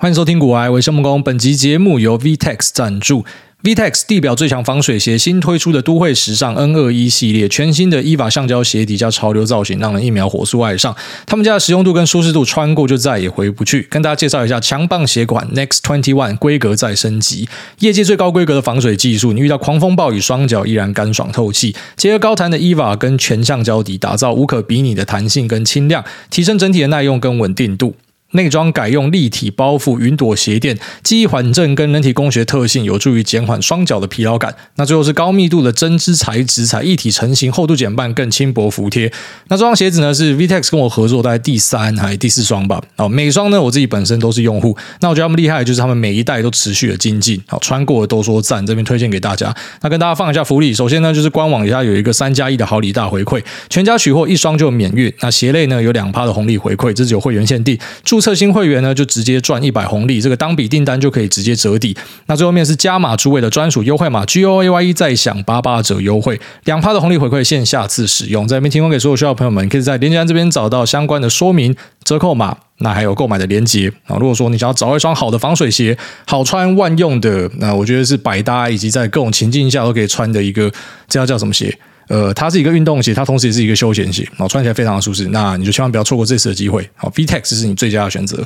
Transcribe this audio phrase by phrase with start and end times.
[0.00, 1.20] 欢迎收听《古癌，我是木工》。
[1.22, 3.22] 本集节目由 VTEX 赞助。
[3.62, 10.96] VTEX 地表最强防水鞋，新推出的都会时尚 N 二一系列，全新的 EVA 橡胶鞋底加潮流造型，让人一秒火速爱上。
[11.26, 13.86] 他们家的实用度跟舒适度，穿过就再也回不去。
[13.90, 17.46] 跟大家介绍一下强棒鞋款 Next Twenty One，规格再升级，
[17.80, 21.76] 业界最高规格的防水技术，你遇到狂风暴雨，双脚依然干爽透气。
[21.98, 27.96] 结合高弹的 EVA 跟全橡胶底，打造无可比拟的弹性跟轻量，提升整体的耐用跟稳定度。
[28.32, 34.54] 内装改用立体包覆云朵鞋垫，记忆缓震跟人体工学特性有助于减缓双脚的疲劳感。
[34.76, 39.12] 那最后是高密度的针织材质，才一体成型，厚度减半，更轻薄服帖。
[39.48, 42.80] 那这双鞋子呢，是 VTEX 跟我合作大概第三还是第四双吧？
[42.96, 44.76] 哦，每双呢我自己本身都是用户。
[45.00, 47.40] 那我觉得他们厉害，就是他们每一代都持续的精进。
[47.46, 49.54] 好，穿过的都说赞，这边推荐给大家。
[49.82, 55.12] 那跟大家放一下福利，首先呢就是官网底下有一个三加一的好礼大回馈，全家取货一双就免运。
[55.20, 57.78] 那鞋类呢有两趴的红利回馈，这是有会员限定。
[58.04, 61.96] 祝注册新会员呢，就直接赚一百红利，这个当笔订单就可以直接折抵。
[62.26, 74.18] 那最后面是加码诸位的专属优惠码 G O A Y E 再享八八折优惠，两趴的红利回馈线下次使用，在这边提供给所有需要的朋友们，可以在链接这边找到相关的说明、折扣码，那还有购买的链接啊。
[74.20, 80.70] 如果说你想要找一双好的防水鞋，好穿万用的，那我觉得是百搭，以及在各种情境下都可以穿的一个，
[81.08, 81.74] 这叫叫什么鞋？
[82.10, 85.28] 呃，它是一个运动鞋，它同时也是一个休闲鞋，然后穿起来非常的舒适。
[85.28, 86.90] 那你就千万不要错过这次的机会。
[86.96, 88.44] 好，VTEX 是你最佳的选择。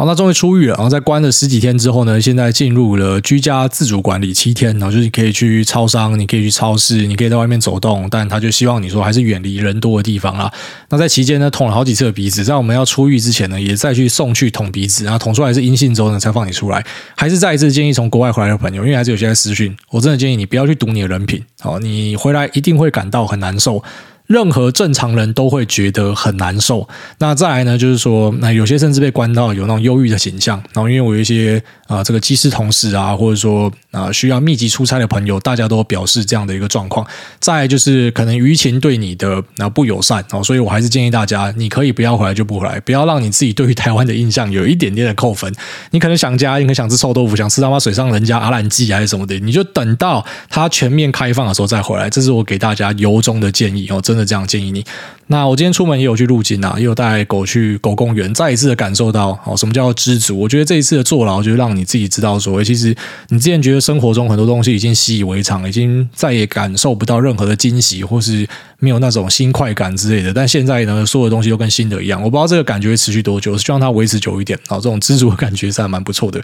[0.00, 0.74] 好，那终于出狱了。
[0.76, 4.72] 然后在关了十几天之后呢，现在进入了居家自主管理七天。
[4.78, 10.50] 然后就是你可以去超商，你可以去超市，你可以在外面走动，但他就希望你说还是远离人多的地方啦。
[10.88, 16.82] 那在期间呢，捅了好几次的鼻子，在我们要出狱之前呢，也再去送去捅鼻子，然后捅出来是阴性之后呢，才放你出来。
[17.14, 21.44] 还是再一次建议从国外回来的朋友，因为还是有些在私讯，我真的建议你不要去赌你的人品。
[21.60, 23.84] 好，你回来一定会感到很难受。
[24.30, 26.88] 任何正常人都会觉得很难受。
[27.18, 30.56] 那再来呢，就是说，那有些甚至被关到有那种忧郁的形象。
[30.72, 37.04] 然后，因为我有一些啊、这个机师同事啊，或者说啊、需要密集出差的朋友，大家都表示这样的一个状况。
[37.40, 45.52] 再来就是可能舆情对你的那不友善哦，所以我还是建议大家，你可以不要回来就不回来，不要让你自己对于台湾的印象有一点点的扣分。
[45.90, 52.08] 你可能想家，你可能想吃臭豆腐，想吃他妈水上人家阿兰鸡还是什么的，你就等到它全面开放的时候再回来。
[52.08, 54.19] 这是我给大家由衷的建议哦，真的。
[54.24, 54.84] 这样建议你。
[55.30, 60.36] 那我今天出门也有去入境啊，也有带狗去狗公园，再一次的感受到哦，什么叫做知足？
[60.36, 62.92] 我觉得这一次的坐牢，就是让你自己知道说，其实
[63.28, 68.44] 你之前觉得生活中很多东西已经习以为常，已经再也感受不到任何的惊喜，或是
[68.80, 70.34] 没有那种新快感之类的。
[70.34, 72.20] 但现在呢，所有的东西都跟新的一样。
[72.20, 74.58] 我不知道这个感觉会持续多久，希望它维持久一点。
[74.68, 76.42] 哦，这种知足的感觉是还蛮不错的。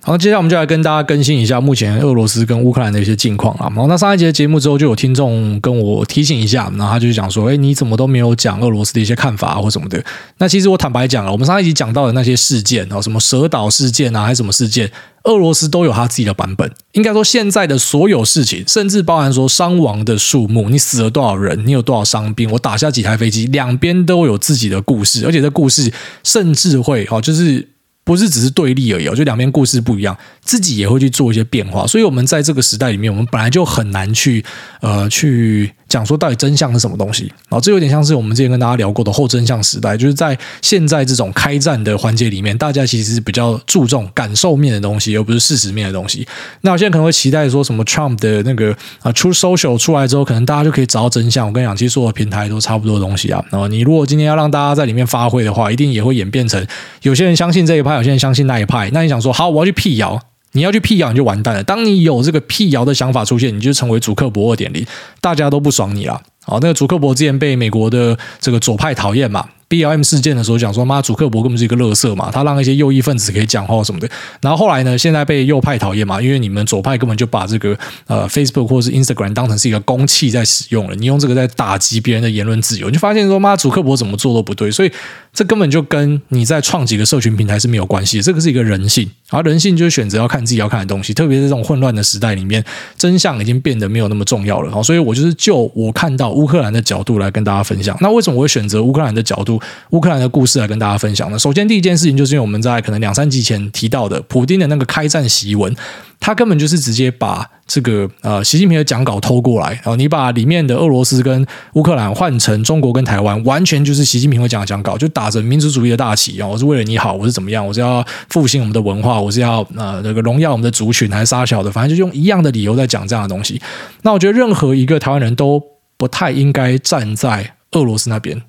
[0.00, 3.66] 好，接下来我们就来跟大家更新一下目前俄罗斯跟乌克兰的一些近况啊。
[3.74, 10.02] 然后，那上一节节目之后，就有听众跟我提醒一下，然后他就讲说，哎，你怎么都没有讲俄罗斯的一些看法啊，或什么的？
[10.38, 14.90] 那其实我坦白讲了，我们上一集讲到的那些事件啊，什么蛇岛事件啊，还是什么事件，
[15.24, 16.70] 俄罗斯都有他自己的版本。
[16.92, 27.68] 应该说，现在的所有事情，甚至包含说伤亡的数目，你死了多少人，你有多少伤兵，我打下几台飞机，两边都有自己的故事，而且这故事甚至会哦，就是。
[28.04, 31.86] 不是只是对立而已，就两边故事不一样，自己也会去做一些变化。
[31.86, 34.42] 所以，我们在这个时代里面，我们本来就很难去
[34.80, 37.24] 呃去讲说到底真相是什么东西。
[37.48, 46.26] 然后，这有点像是我们之前跟大家聊过的后真相时代，就是在现在这种开战的环节里面，大家其实是比较注重感受面的东西，而不是事实面的东西。
[46.60, 51.46] 那我现在可能会期待说什么 Trump 的那个啊出 social 出来之后，可能大家就可以找到真相。
[51.46, 53.44] 我跟你讲，其实所有平台都差不多的东西啊。
[53.50, 56.64] 然后，你如果今天要让大家在里面发挥的话，一定也会演变成
[57.02, 57.98] 有些人相信这一派。
[57.98, 60.20] 有些人相信那一派，那你想说好，我要去辟谣，
[60.58, 61.62] 你要去辟谣，你就完蛋了。
[61.62, 64.84] 当你有这个辟谣的想法出现，你就成为主克伯二点零，
[65.20, 66.20] 大家都不爽你了。
[66.44, 69.48] 好，那个祖克伯之前被美国的这个左派讨厌嘛。
[69.68, 74.08] BLM 事件的时候讲说，妈，祖克伯根本是一个垃圾嘛，他让一些右翼分子可以讲话什么的。
[74.40, 77.76] 然后后来呢，现在被右派讨厌嘛，因为你们左派根本就把这个
[78.06, 84.90] 呃 Facebook 或者是 Instagram 当成是一个公器在使用了，你用这个在打击别人的言论自由，你就发现说，妈，祖克伯怎么做都不对，所以
[85.38, 92.64] 这根本就跟你在创几个社群平台是没有关系的，这个是一个人性，而人性就是选择要看自己要看的东西，特别是这种混乱的时代里面，
[92.96, 94.82] 真相已经变得没有那么重要了。
[94.82, 97.96] 所以我就是就我看到乌克兰的角度来跟大家分享。
[98.00, 99.62] 那为什么我会选择乌克兰的角度？
[99.90, 101.38] 乌克兰的故事来跟大家分享呢。
[101.38, 105.72] 首先，第一件事情就是因为我们在可能两三集前提到的，普丁的那个开战檄文，
[106.20, 123.60] 他根本就是直接把这个呃习近平的讲稿偷过来，然后你把里面的俄罗斯跟乌克兰换成中国跟台湾，完全就是习近平会讲的讲稿，就打着民族主义的大旗啊，我是为了你好，我是怎么样，我是要复兴我们的文化，我是要呃那个荣耀我们的族群，还是杀小的，反正就用一样的理由在讲这样的东西。
[124.02, 125.62] 那我觉得任何一个台湾人都
[125.96, 128.42] 不太应该站在俄罗斯那边。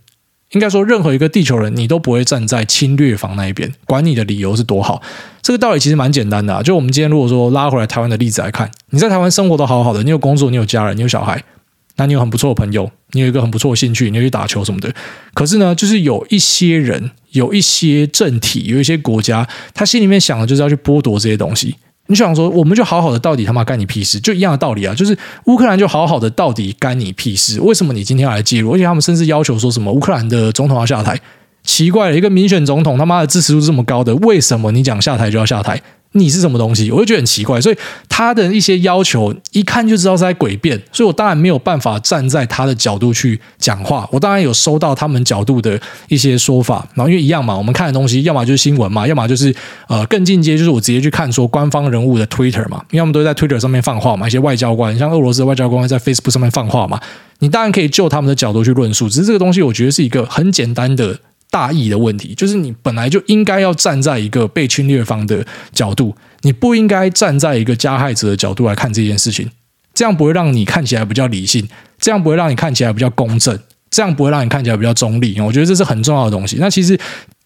[0.51, 5.01] 应该说，任何一个地球人，你都不会站在侵略方那一边，管你的理由是多好。
[5.43, 6.63] 这个道理其实蛮简单的啊。
[6.63, 11.43] 就我们今天如果说拉回来台湾的例子来看，你在台湾生活都好好的，你有工作，你有家人，你有小孩，
[11.97, 14.91] 那你有很不错的朋友，你有一个很不错的兴趣，你要去打球什么的。
[15.35, 21.75] 可是呢，就是有一些人，有一些政体，有一些国家，他心里面想的就是要去剥夺这些东西。
[22.09, 24.19] 你想说，我们就好好的，到底他妈干你屁事？
[24.19, 25.15] 就一样的道理啊，就是
[25.45, 27.61] 乌克兰就好好的，到底干你屁事？
[27.61, 28.73] 为什么你今天要来介入？
[28.73, 31.19] 而且他们甚至要求说什么乌克兰的总统要下台？
[31.63, 35.79] 奇怪了，一个民选总统他妈的支持度这么高的，为什么你讲下台就要下台？
[36.13, 36.89] 你是什么东西？
[36.89, 37.77] 我就觉得很奇怪，所以
[38.07, 44.07] 他的一些要求一看就知道是在诡辩，所以我当然没有办法站在他的角度去讲话。
[44.11, 49.53] 我当然有收到他们角度的一些说法，然后因为一样嘛，我们看的东西要么就是新闻嘛，要么就是
[49.87, 56.99] 呃更进阶，就是我直接去看说官方人物的 Twitter 嘛，因为他们都在 Twitter 上面放话嘛，一些外交官，像俄罗斯的外交官在 Facebook 上面放话嘛，
[57.39, 61.19] 你当然可以就他们的角度去论述，只是这个东西我觉得是一个很简单的。
[61.49, 69.49] 大义的问题就是，你本来就应该要站在一个被侵略方的角度，你不应该站在一个加害者的角度来看这件事情，
[69.93, 71.67] 这样不会让你看起来比较理性，
[71.99, 73.57] 这样不会让你看起来比较公正，
[73.89, 75.39] 这样不会让你看起来比较中立。
[75.41, 76.57] 我觉得这是很重要的东西。
[76.59, 76.99] 那其实。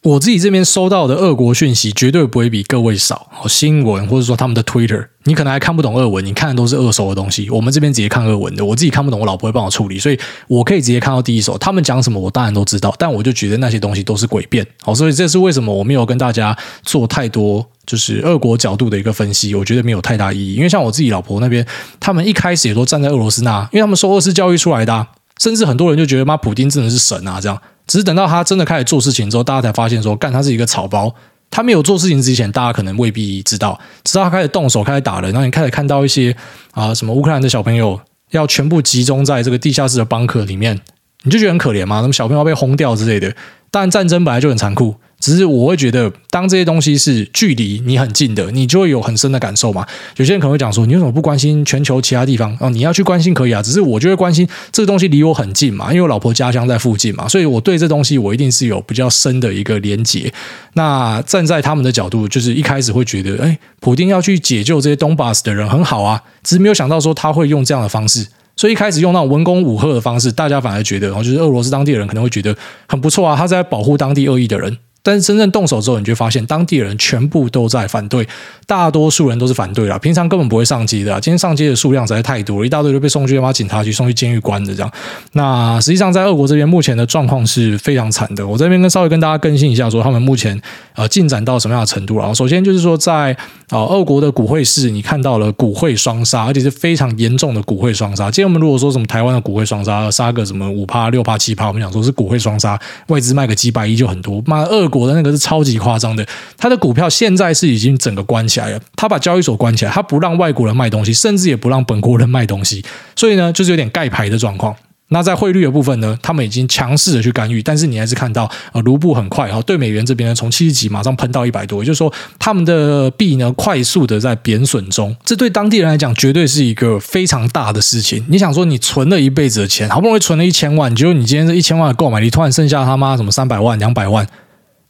[0.04, 3.30] 我自己这边收到的俄国讯息绝对不会比各位少。
[3.48, 7.50] 新闻或者说他们的 Twitter，你可能还看不懂俄文，你看的都是二手的东西。
[7.50, 10.20] 我们这边直接看俄文的，我自己看不懂，我老婆会帮我处理，所以
[10.50, 11.58] 我可以直接看到第一手。
[11.58, 14.68] 他们讲什么，我当然都知道，但我就觉得那些东西都是诡辩。
[14.82, 20.56] 好，所以这是为什么我没有跟大家做太多就是俄国角度的一个分析，我觉得没有太大意义。
[20.56, 21.66] 因为像我自己老婆那边，
[22.02, 25.08] 他们一开始也都站在俄罗斯那，因为他们受俄式教育出来的，
[25.40, 27.58] 甚至很多人就觉得妈，普丁真的是神啊，这样。
[27.88, 31.13] 只是等到他真的开始做事情之后，大家才发现说，干他是一个草包。
[31.51, 33.80] 他没有做事情之前，大家可能未必知道。
[34.03, 36.35] 直到他开始动手，开始打人，然后你开始看到一些
[36.71, 38.00] 啊，什么乌克兰的小朋友
[38.31, 40.80] 要全部集中在这个地下室的邦克里面，
[41.21, 42.01] 你就觉得很可怜嘛？
[42.01, 43.35] 那么小朋友被轰掉之类的。
[43.69, 44.95] 但战争本来就很残酷。
[45.24, 49.88] 只是我会觉得，当这些东西是距离你很近的，你就会有很深的感受嘛。
[50.18, 52.54] 有些人可能会讲说，你为什么不关心全球其他地方？
[52.60, 60.30] 哦，你要去关心可以啊，只是我就会关心这个东西离我很近嘛，因为我老婆家乡在附近嘛，所以我对这东西我一定是有比较深的一个连结。
[60.74, 68.28] 那站在他们的角度，就是一开始会觉得，哎，普丁要去解救这些东巴斯的人很好啊，只是没有想到说他会用这样的方式，
[68.58, 72.54] 所以一开始用那种文攻武吓的方式，大家反而觉得，然后就是俄罗斯当地人可能会觉得
[72.90, 74.78] 很不错啊，他在保护当地恶意的人。
[75.04, 78.26] 但是真正动手之后，你就发现当地人全部都在反对，
[78.66, 80.00] 大多数人都是反对啦。
[80.00, 84.92] 平常根本不会上街的，今天上街的数量实在太多了，一大堆就被送去他妈警察局、送去监狱关的这样。
[85.34, 88.48] 那实际上在俄国这边，目前的状况是非常惨的。
[88.48, 90.60] 我这边跟稍微跟大家更新一下，说他们目前
[90.96, 92.18] 呃进展到什么样的程度。
[92.18, 93.36] 然后首先就是说，在
[93.70, 98.32] 啊俄国的股汇市，你看到了股汇双杀，而且是非常严重的股汇双杀。
[98.32, 104.42] 今天我们如果说什么台湾的股汇双杀，杀个什么五趴、六趴、七趴，我们想说是股汇双杀，外资卖个几百亿就很多。
[104.46, 106.24] 妈，俄国的那个是超级夸张的，
[106.56, 112.86] 他的股票现在是已经整个关起来了，他把交易所关起来，他不让外国人卖东西，甚至也不让本国人卖东西，
[113.16, 114.75] 所以呢，就是有点盖牌的状况。
[115.10, 128.25] 那在汇率的部分呢，他们已经强势的去干预，但是你还是看到呃卢布很快，然后对美元这边呢，从七十几马上喷到一百多，也就是说他们的币呢快速的在贬损中，这对当地人来讲绝对是一个非常大的事情。
[128.28, 134.28] 你想说你存了一辈子的钱，好不容易存了一千万，结果你今天这一千万的购买力突然剩下他妈什么三百万、两百万。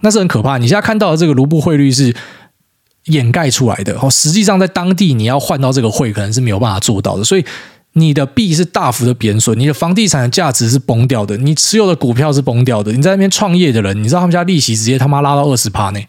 [0.03, 0.57] 那是很可怕。
[0.59, 2.15] 你现在看到的这个卢布汇率是
[3.05, 7.23] 掩盖出来的，哦，实际上在当地你要换到这个汇，可能是没有办法做到的。
[7.23, 7.45] 所以
[7.93, 12.91] 你的币是大幅的贬损，你的房地产的价值是崩掉的，你持有的股票是崩掉的。
[12.91, 15.99] 你在那边创业的人，你知道他们家利息直接他妈拉到二十趴呢，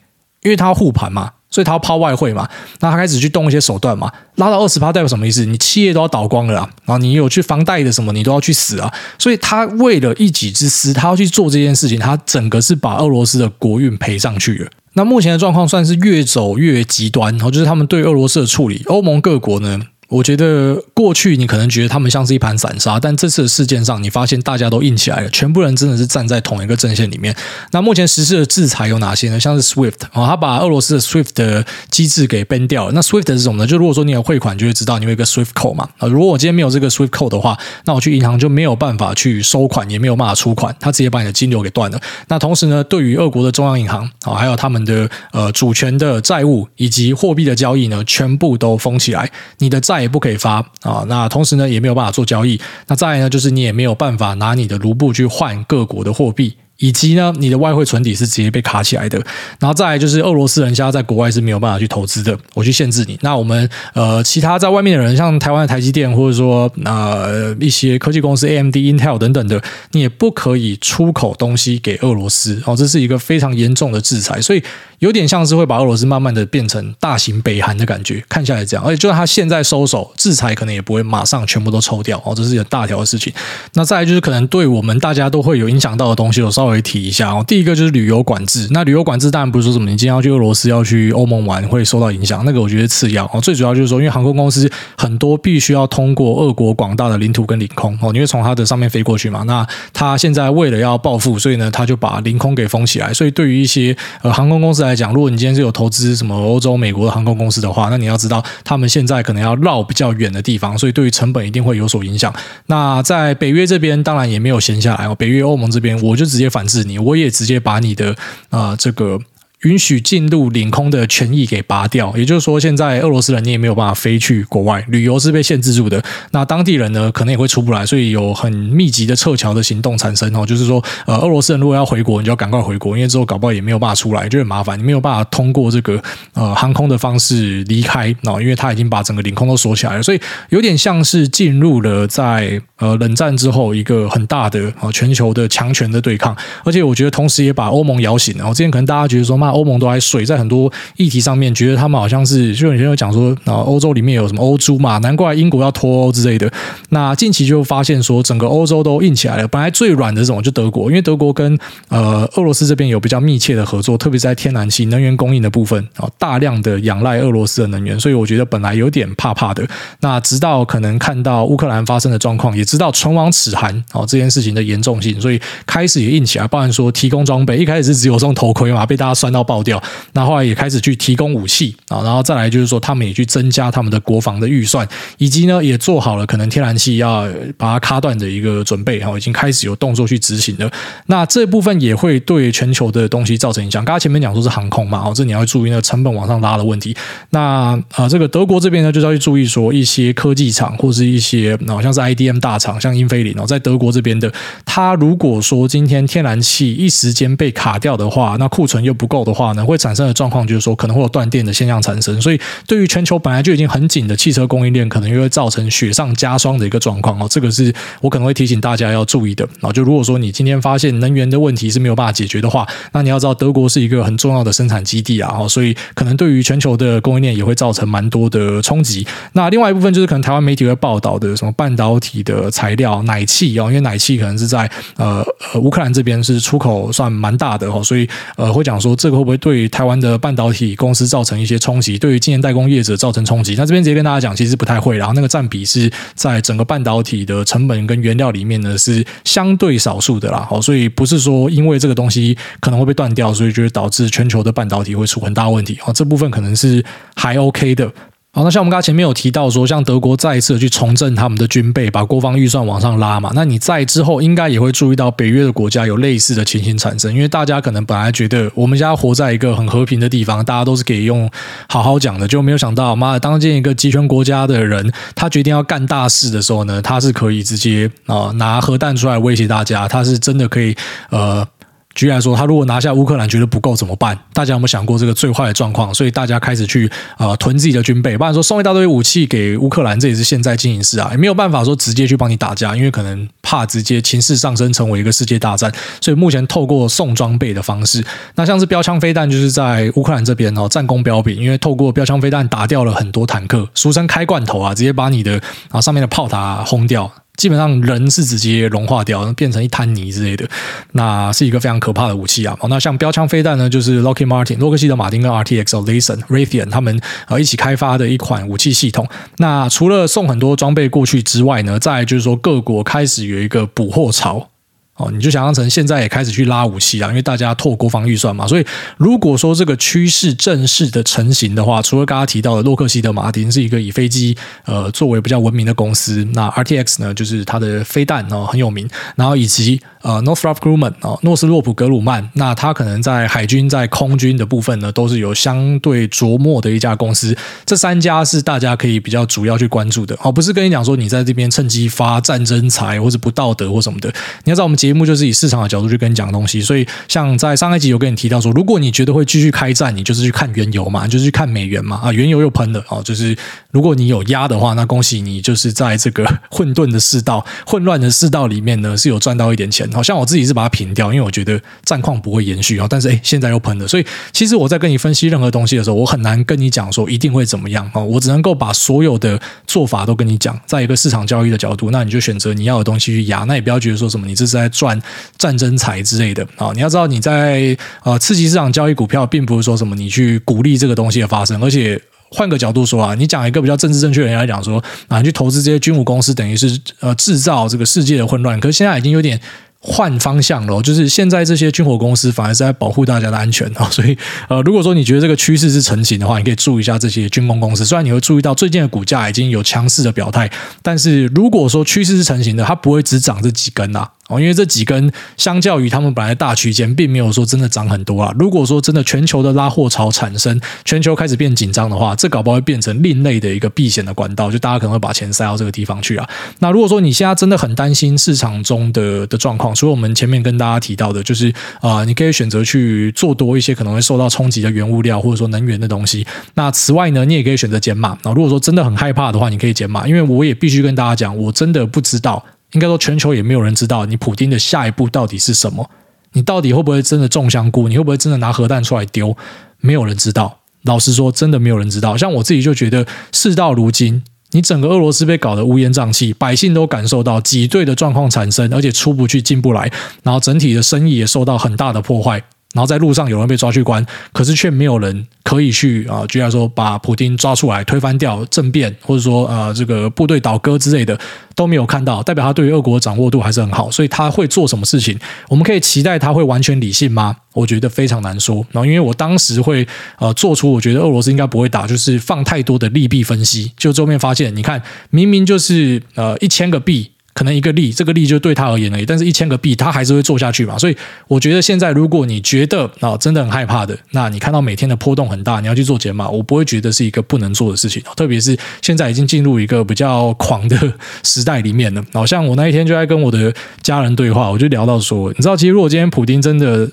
[0.42, 1.33] 因为他要护盘嘛。
[1.54, 2.49] 所以他要抛外汇嘛，
[2.80, 5.44] 那他开始去动一些手段嘛，拉到二十趴代表什么意思？
[5.44, 8.92] 你企业都要倒光了啊，然后你有去房贷的什么，你都要去死啊！
[9.20, 14.68] 所以他为了一己之私，他要去做这件事情，他整个是把俄罗斯的国运赔上去了。
[14.94, 19.80] 那目前的状况算是越走越极端，然后就是他们对俄罗斯的处理，欧盟各国呢。
[20.08, 27.34] 我觉得过去你可能觉得他们像是一盘散沙，但这次的事件上，你发现大家都硬起来了，全部人真的是站在同一个阵线里面。
[27.73, 29.40] 那目前实施的制裁有哪些呢？
[29.40, 32.92] 像是 SWIFT 啊，他把俄罗斯的 SWIFT 的机制给 ban 掉了。
[32.92, 33.66] 那 SWIFT 是什么呢？
[33.66, 35.88] 就如果说你有汇款，就会知道你有一个 SWIFT code 嘛。
[35.99, 42.00] 啊，如果我今天没有这个 SWIFT code 的话，那我去银行就没有办法去收款，也没有办法出款，他直接把你的金流给断了。
[42.28, 50.56] 那同时呢，对于俄国的中央银行啊，还有他们的呃主权的债务以及货币的交易呢，全部都封起来，你的债也不可以发。
[50.82, 52.60] 啊，那同时呢，也没有办法做交易。
[52.86, 59.16] 那再呢，就是你也没有办法拿你的卢布去换各国的货币，以及呢，你的外汇存底是直接被卡起来的，
[59.60, 63.16] 然后再来就是俄罗斯人现在在国外是没有办法去投资的，我去限制你。
[63.22, 69.62] 那我们呃，其他在外面的人，像台湾的台积电，或者说呃一些科技公司 AMD、Intel 等等的，
[69.92, 74.62] 你也不可以出口东西给俄罗斯哦，这是一个非常严重的制裁，所以
[74.98, 78.84] 有点像是会把俄罗斯慢慢的变成大型北韩的感觉，看下来这样。
[78.84, 83.32] 而且就算他现在收手，制裁可能也不会马上全部都抽掉哦，这是一个大条的事情。
[83.74, 86.63] 那再来就是可能对我们大家都会有影响到的东西，有时候。
[86.64, 88.66] 稍微提一下哦，第一个就是旅游管制。
[88.71, 93.40] 那旅游管制当然不是说什么你今天要去俄罗斯、要去欧盟玩会受到影响，那个我觉得次要哦。
[93.42, 99.42] 最主要就是说，因为航空公司很多必须要通过俄国广大的领土跟领空哦，你会从它的上面飞过去嘛。
[99.42, 103.12] 那它现在为了要报复，所以呢，它就把领空给封起来。
[103.12, 112.33] 所以对于一些呃航空公司来讲，如果你今天是有投资什么欧洲、美国的航空公司的话，那你要知道，他们现在可能要绕比较远的地方，所以对于成本一定会有所影响。
[112.68, 115.14] 那在北约这边，当然也没有闲下来哦。
[115.14, 118.16] 北约、欧盟这边，我就直接反制你，我也直接把你的
[118.50, 119.18] 啊、这个。
[119.64, 126.02] 允许进入领空的权益给拔掉，也就是说，现在俄罗斯人你也没有办法飞去国外旅游，是被限制住的。
[126.30, 130.47] 那当地人呢，可能也会出不来，所以有很密集的撤侨的行动产生哦。
[130.47, 134.78] 就是说，呃，俄罗斯人如果要回国，你就要赶快回国，因为之后搞不好也没有办法出来，就很麻烦。
[134.78, 136.00] 你没有办法通过这个
[136.35, 146.37] 呃航空的方式离开哦，因为他已经把整个领空都锁起来了，所以有点像是进入了在呃冷战之后一个很大的啊全球的强权的对抗。
[146.64, 148.35] 而且我觉得同时也把欧盟摇醒。
[148.37, 156.50] 然后之前可能大家觉得说，欧盟都还水在很多议题上面，觉得他们好像是就有些人讲说啊，欧洲里面有什么欧猪嘛，难怪英国要脱欧之类的。
[156.90, 159.49] 那近期就发现说，整个欧洲都硬起来了。
[159.49, 161.58] 本来最软的这种就德国，因为德国跟
[161.88, 169.66] 呃俄罗斯这边有比较密切的合作，特别是在天然气能源供应的部分啊，大量的仰赖俄罗斯的能源，所以我觉得本来有点怕怕的。
[170.00, 176.49] 那直到可能看到乌克兰发生的状况，也知道唇亡齿寒啊这件事情的严重性，所以开始也硬起来。
[176.49, 179.82] 包含说提供装备，一开始是只有送头盔嘛，被大家酸到爆掉。
[180.12, 184.88] 那后来也开始去提供武器啊，然后再来就是说，他们也去增加他们的国防的预算，
[185.18, 187.26] 以及呢，也做好了可能天然气要
[187.58, 190.70] 把它卡断的一个准备哈，已经开始有动作去执行了。
[191.06, 193.84] 那这部分也会对全球的东西造成影响。
[193.84, 196.96] 刚刚前面讲说是航空嘛，哦，这你要注意那个成本往上拉的问题。
[197.30, 204.32] 那啊，这个德国这边呢，就是要去注意说一些科技厂或是一些好像是 IDM 大厂，像英飞凌哦，在德国这边的，
[204.64, 217.26] 它如果说今天天然气一时间被卡掉的话，那库存又不够的话呢，会产生的状况就是说可能会有断电的现象产生，所以对于全球本来就已经很紧的汽车供应链，可能又会造成雪上加霜的一个状况哦。
[217.30, 219.72] 这个是我可能会提醒大家要注意的啊。
[219.72, 229.06] 就如果说你今天发现能源的问题是没有办法解决的话，那你要知道德国是一个很重要的生产基地啊，所以可能对于全球的供应链也会造成蛮多的冲击。
[229.32, 243.54] 那另外一部分就是可能台湾媒体会报道的什么半导体的材料奶气哦，因为奶气可能是在呃呃乌克兰这边是出口算蛮大的哦，所以呃会讲说这会不会对台湾的半导体公司造成一些冲击，对于今年代工业者造成冲击。
[243.56, 244.97] 那这边直接跟大家讲，其实不太会。
[244.97, 250.47] 然后那个占比是在整个半导体的成本跟原料里面呢，是相对少数的啦。
[250.49, 255.78] 好，所以不是说因为这个东西可能会被断掉，所以就会导致全球的半导体会出很大问题。
[255.80, 257.92] 好，这部分可能是还 OK 的。
[258.36, 263.30] 好，那像我们刚才前面有提到说，像德国再一次去重振他们的军备，把国防预算往上拉嘛。
[263.32, 271.30] 那你在之后应该也会注意到北约的国家有类似的情形产生，因为大家可能本来觉得我们家活在一个很和平的地方，大家都是可以用
[271.68, 280.76] 好好讲的，就没有想到妈的，当今一个集权国家的人，他决定要干大事的时候呢，他是可以直接啊拿核弹出来威胁大家，他是真的可以
[281.10, 281.46] 呃。
[281.94, 284.18] 举例来说，他如果拿下乌克兰觉得不够怎么办？
[284.32, 285.94] 大家有没有想过这个最坏的状况？
[285.94, 307.10] 所以大家开始去呃囤自己的军备，不然说送一大堆武器给乌克兰，这也是现在进行式啊，也没有办法说直接去帮你打架，因为可能怕直接情势上升成为一个世界大战，所以目前透过送装备的方式，那像是标枪飞弹，就是在乌克兰这边哦战功彪炳，因为透过标枪飞弹打掉了很多坦克，俗称开罐头啊，直接把你的啊上面的炮塔轰掉。
[307.36, 310.48] 基本上人是直接融化掉，变成一滩泥之类的，
[310.92, 312.56] 那是一个非常可怕的武器啊。
[312.68, 319.08] 那像标枪飞弹呢，就是 Lockheed Martin 洛克希德马丁跟 RTX、Olsen Raytheon 他们呃一起开发的一款武器系统。
[319.38, 324.50] 那除了送很多装备过去之外呢，在就是说各国开始有一个捕获潮。
[324.96, 328.64] 哦，你就想象成现在也开始去拉武器啊，因为大家拓国防预算嘛，所以
[328.96, 334.36] 如果说这个趋势正式的成型的话，除了刚刚提到的洛克希德马丁是一个以飞机
[334.66, 347.36] 呃作为比较闻名的公司，那 RTX 呢就是它的飞弹哦很有名，然后以及呃 Northrop Grumman 哦诺斯洛普格鲁曼，那它可能在海军在空军的部分呢都是有相对琢磨的一家公司，
[347.66, 350.16] 这三家是大家可以比较主要去关注的。
[350.22, 354.08] 哦，不是跟你讲说你在这边趁机发战争财或者不道德或什么的，
[354.44, 354.78] 你要知道我们。
[354.86, 363.36] 节目就是以市场的角度去跟你讲东西，所以像在上一集有跟你提到说，如果你觉得会继续开战，你就是去看原油嘛，就是去看美元嘛，啊，原油又喷了哦，就是
[363.70, 369.90] 如果你有压的话，那恭喜你，就是在这个混沌的世道、 混乱的世道里面呢，是有赚到一点钱。
[369.92, 385.00] 好像我自己是把它平掉，因为我觉得战况不会延续啊，但是诶，现在又喷了，所以其实我在跟你分析任何东西的时候，我很难跟你讲说一定会怎么样啊，我只能够把所有的做法都跟你讲，在一个市场交易的角度，那你就选择你要的东西去压，那也不要觉得说什么你这是在赚
[385.38, 386.72] 战争财之类的啊！
[386.74, 391.98] 你要知道你在呃刺激市场交易股票，并不是说什么你去鼓励这个东西的发生，而且
[392.30, 399.40] 换个角度说啊，你讲一个比较政治正确的人来讲说啊，你去投资这些军武公司，等于是呃制造这个世界的混乱，可是现在已经有点。
[399.86, 404.16] 换方向了，就是现在这些军火公司反而是在保护大家的安全啊，所以
[404.48, 407.84] 呃，如果说你觉得这个趋势是成型的话，你可以注意一下这些军工公司。
[407.84, 410.50] 虽然你会注意到最近的股价已经有强势的表态，
[410.80, 414.08] 但是如果说趋势是成型的，它不会只涨这几根呐。
[414.28, 418.34] 哦，因为这几根相较于他们本来大区间，并没有说真的涨很多啊。
[418.38, 426.28] 如果说真的全球的拉货潮产生，全球开始变紧张的话，这搞不好会变成另类的一个避险的管道，就大家可能会把钱塞到这个地方去啊。
[426.60, 436.26] 那如果说你现在真的很担心市场中的的状况，所以我们前面跟大家提到的，就是啊、你可以选择去做多一些可能会受到冲击的原物料或者说能源的东西。
[436.54, 438.16] 那此外呢，你也可以选择减码。
[438.22, 442.42] 那如果说真的很害怕的话，你可以减码，因为我也必须跟大家讲，我真的不知道。
[442.74, 445.90] 应该说，全球也没有人知道你普丁的下一步到底是什么。
[446.32, 447.88] 你到底会不会真的种香菇？
[447.88, 449.36] 你会不会真的拿核弹出来丢？
[449.80, 450.58] 没有人知道。
[450.82, 452.16] 老实说，真的没有人知道。
[452.16, 459.90] 像我自己就觉得，事到如今，你整个俄罗斯被搞得乌烟瘴气，百姓都感受到挤兑的状况产生，而且出不去进不来，
[460.24, 462.42] 然后整体的生意也受到很大的破坏。
[462.74, 471.18] 然后在路上有人被抓去关，可是却没有人可以去啊，居然说把普京抓出来推翻掉政变，或者说呃这个部队倒戈之类的
[471.54, 475.18] 都没有看到，代表他对于俄国掌握度还是很好，所以他会做什么事情？
[475.48, 477.36] 我们可以期待他会完全理性吗？
[477.54, 478.56] 我觉得非常难说。
[478.72, 479.86] 然后因为我当时会
[480.18, 487.12] 呃做出我觉得俄罗斯应该不会打，就是放太多的利弊分析，就后面发现，你看明明就是呃一千个币。
[487.34, 490.78] 可能一个利，这个利就对他而言而已，但是一千个币，他还是会做下去嘛。
[490.78, 498.00] 所以我觉得现在，如果你觉得啊真的很害怕的，那你看到每天的波动很大，你要去做减码，我不会觉得是一个不能做的事情。
[498.16, 502.02] 特别是现在已经进入一个比较狂的时代里面了。
[502.12, 506.88] 好像我那一天就在跟我的家人对话，我就聊到说，你知道，其实如果今天普丁真的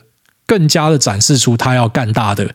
[0.47, 2.49] 更加的展示出他要干大的。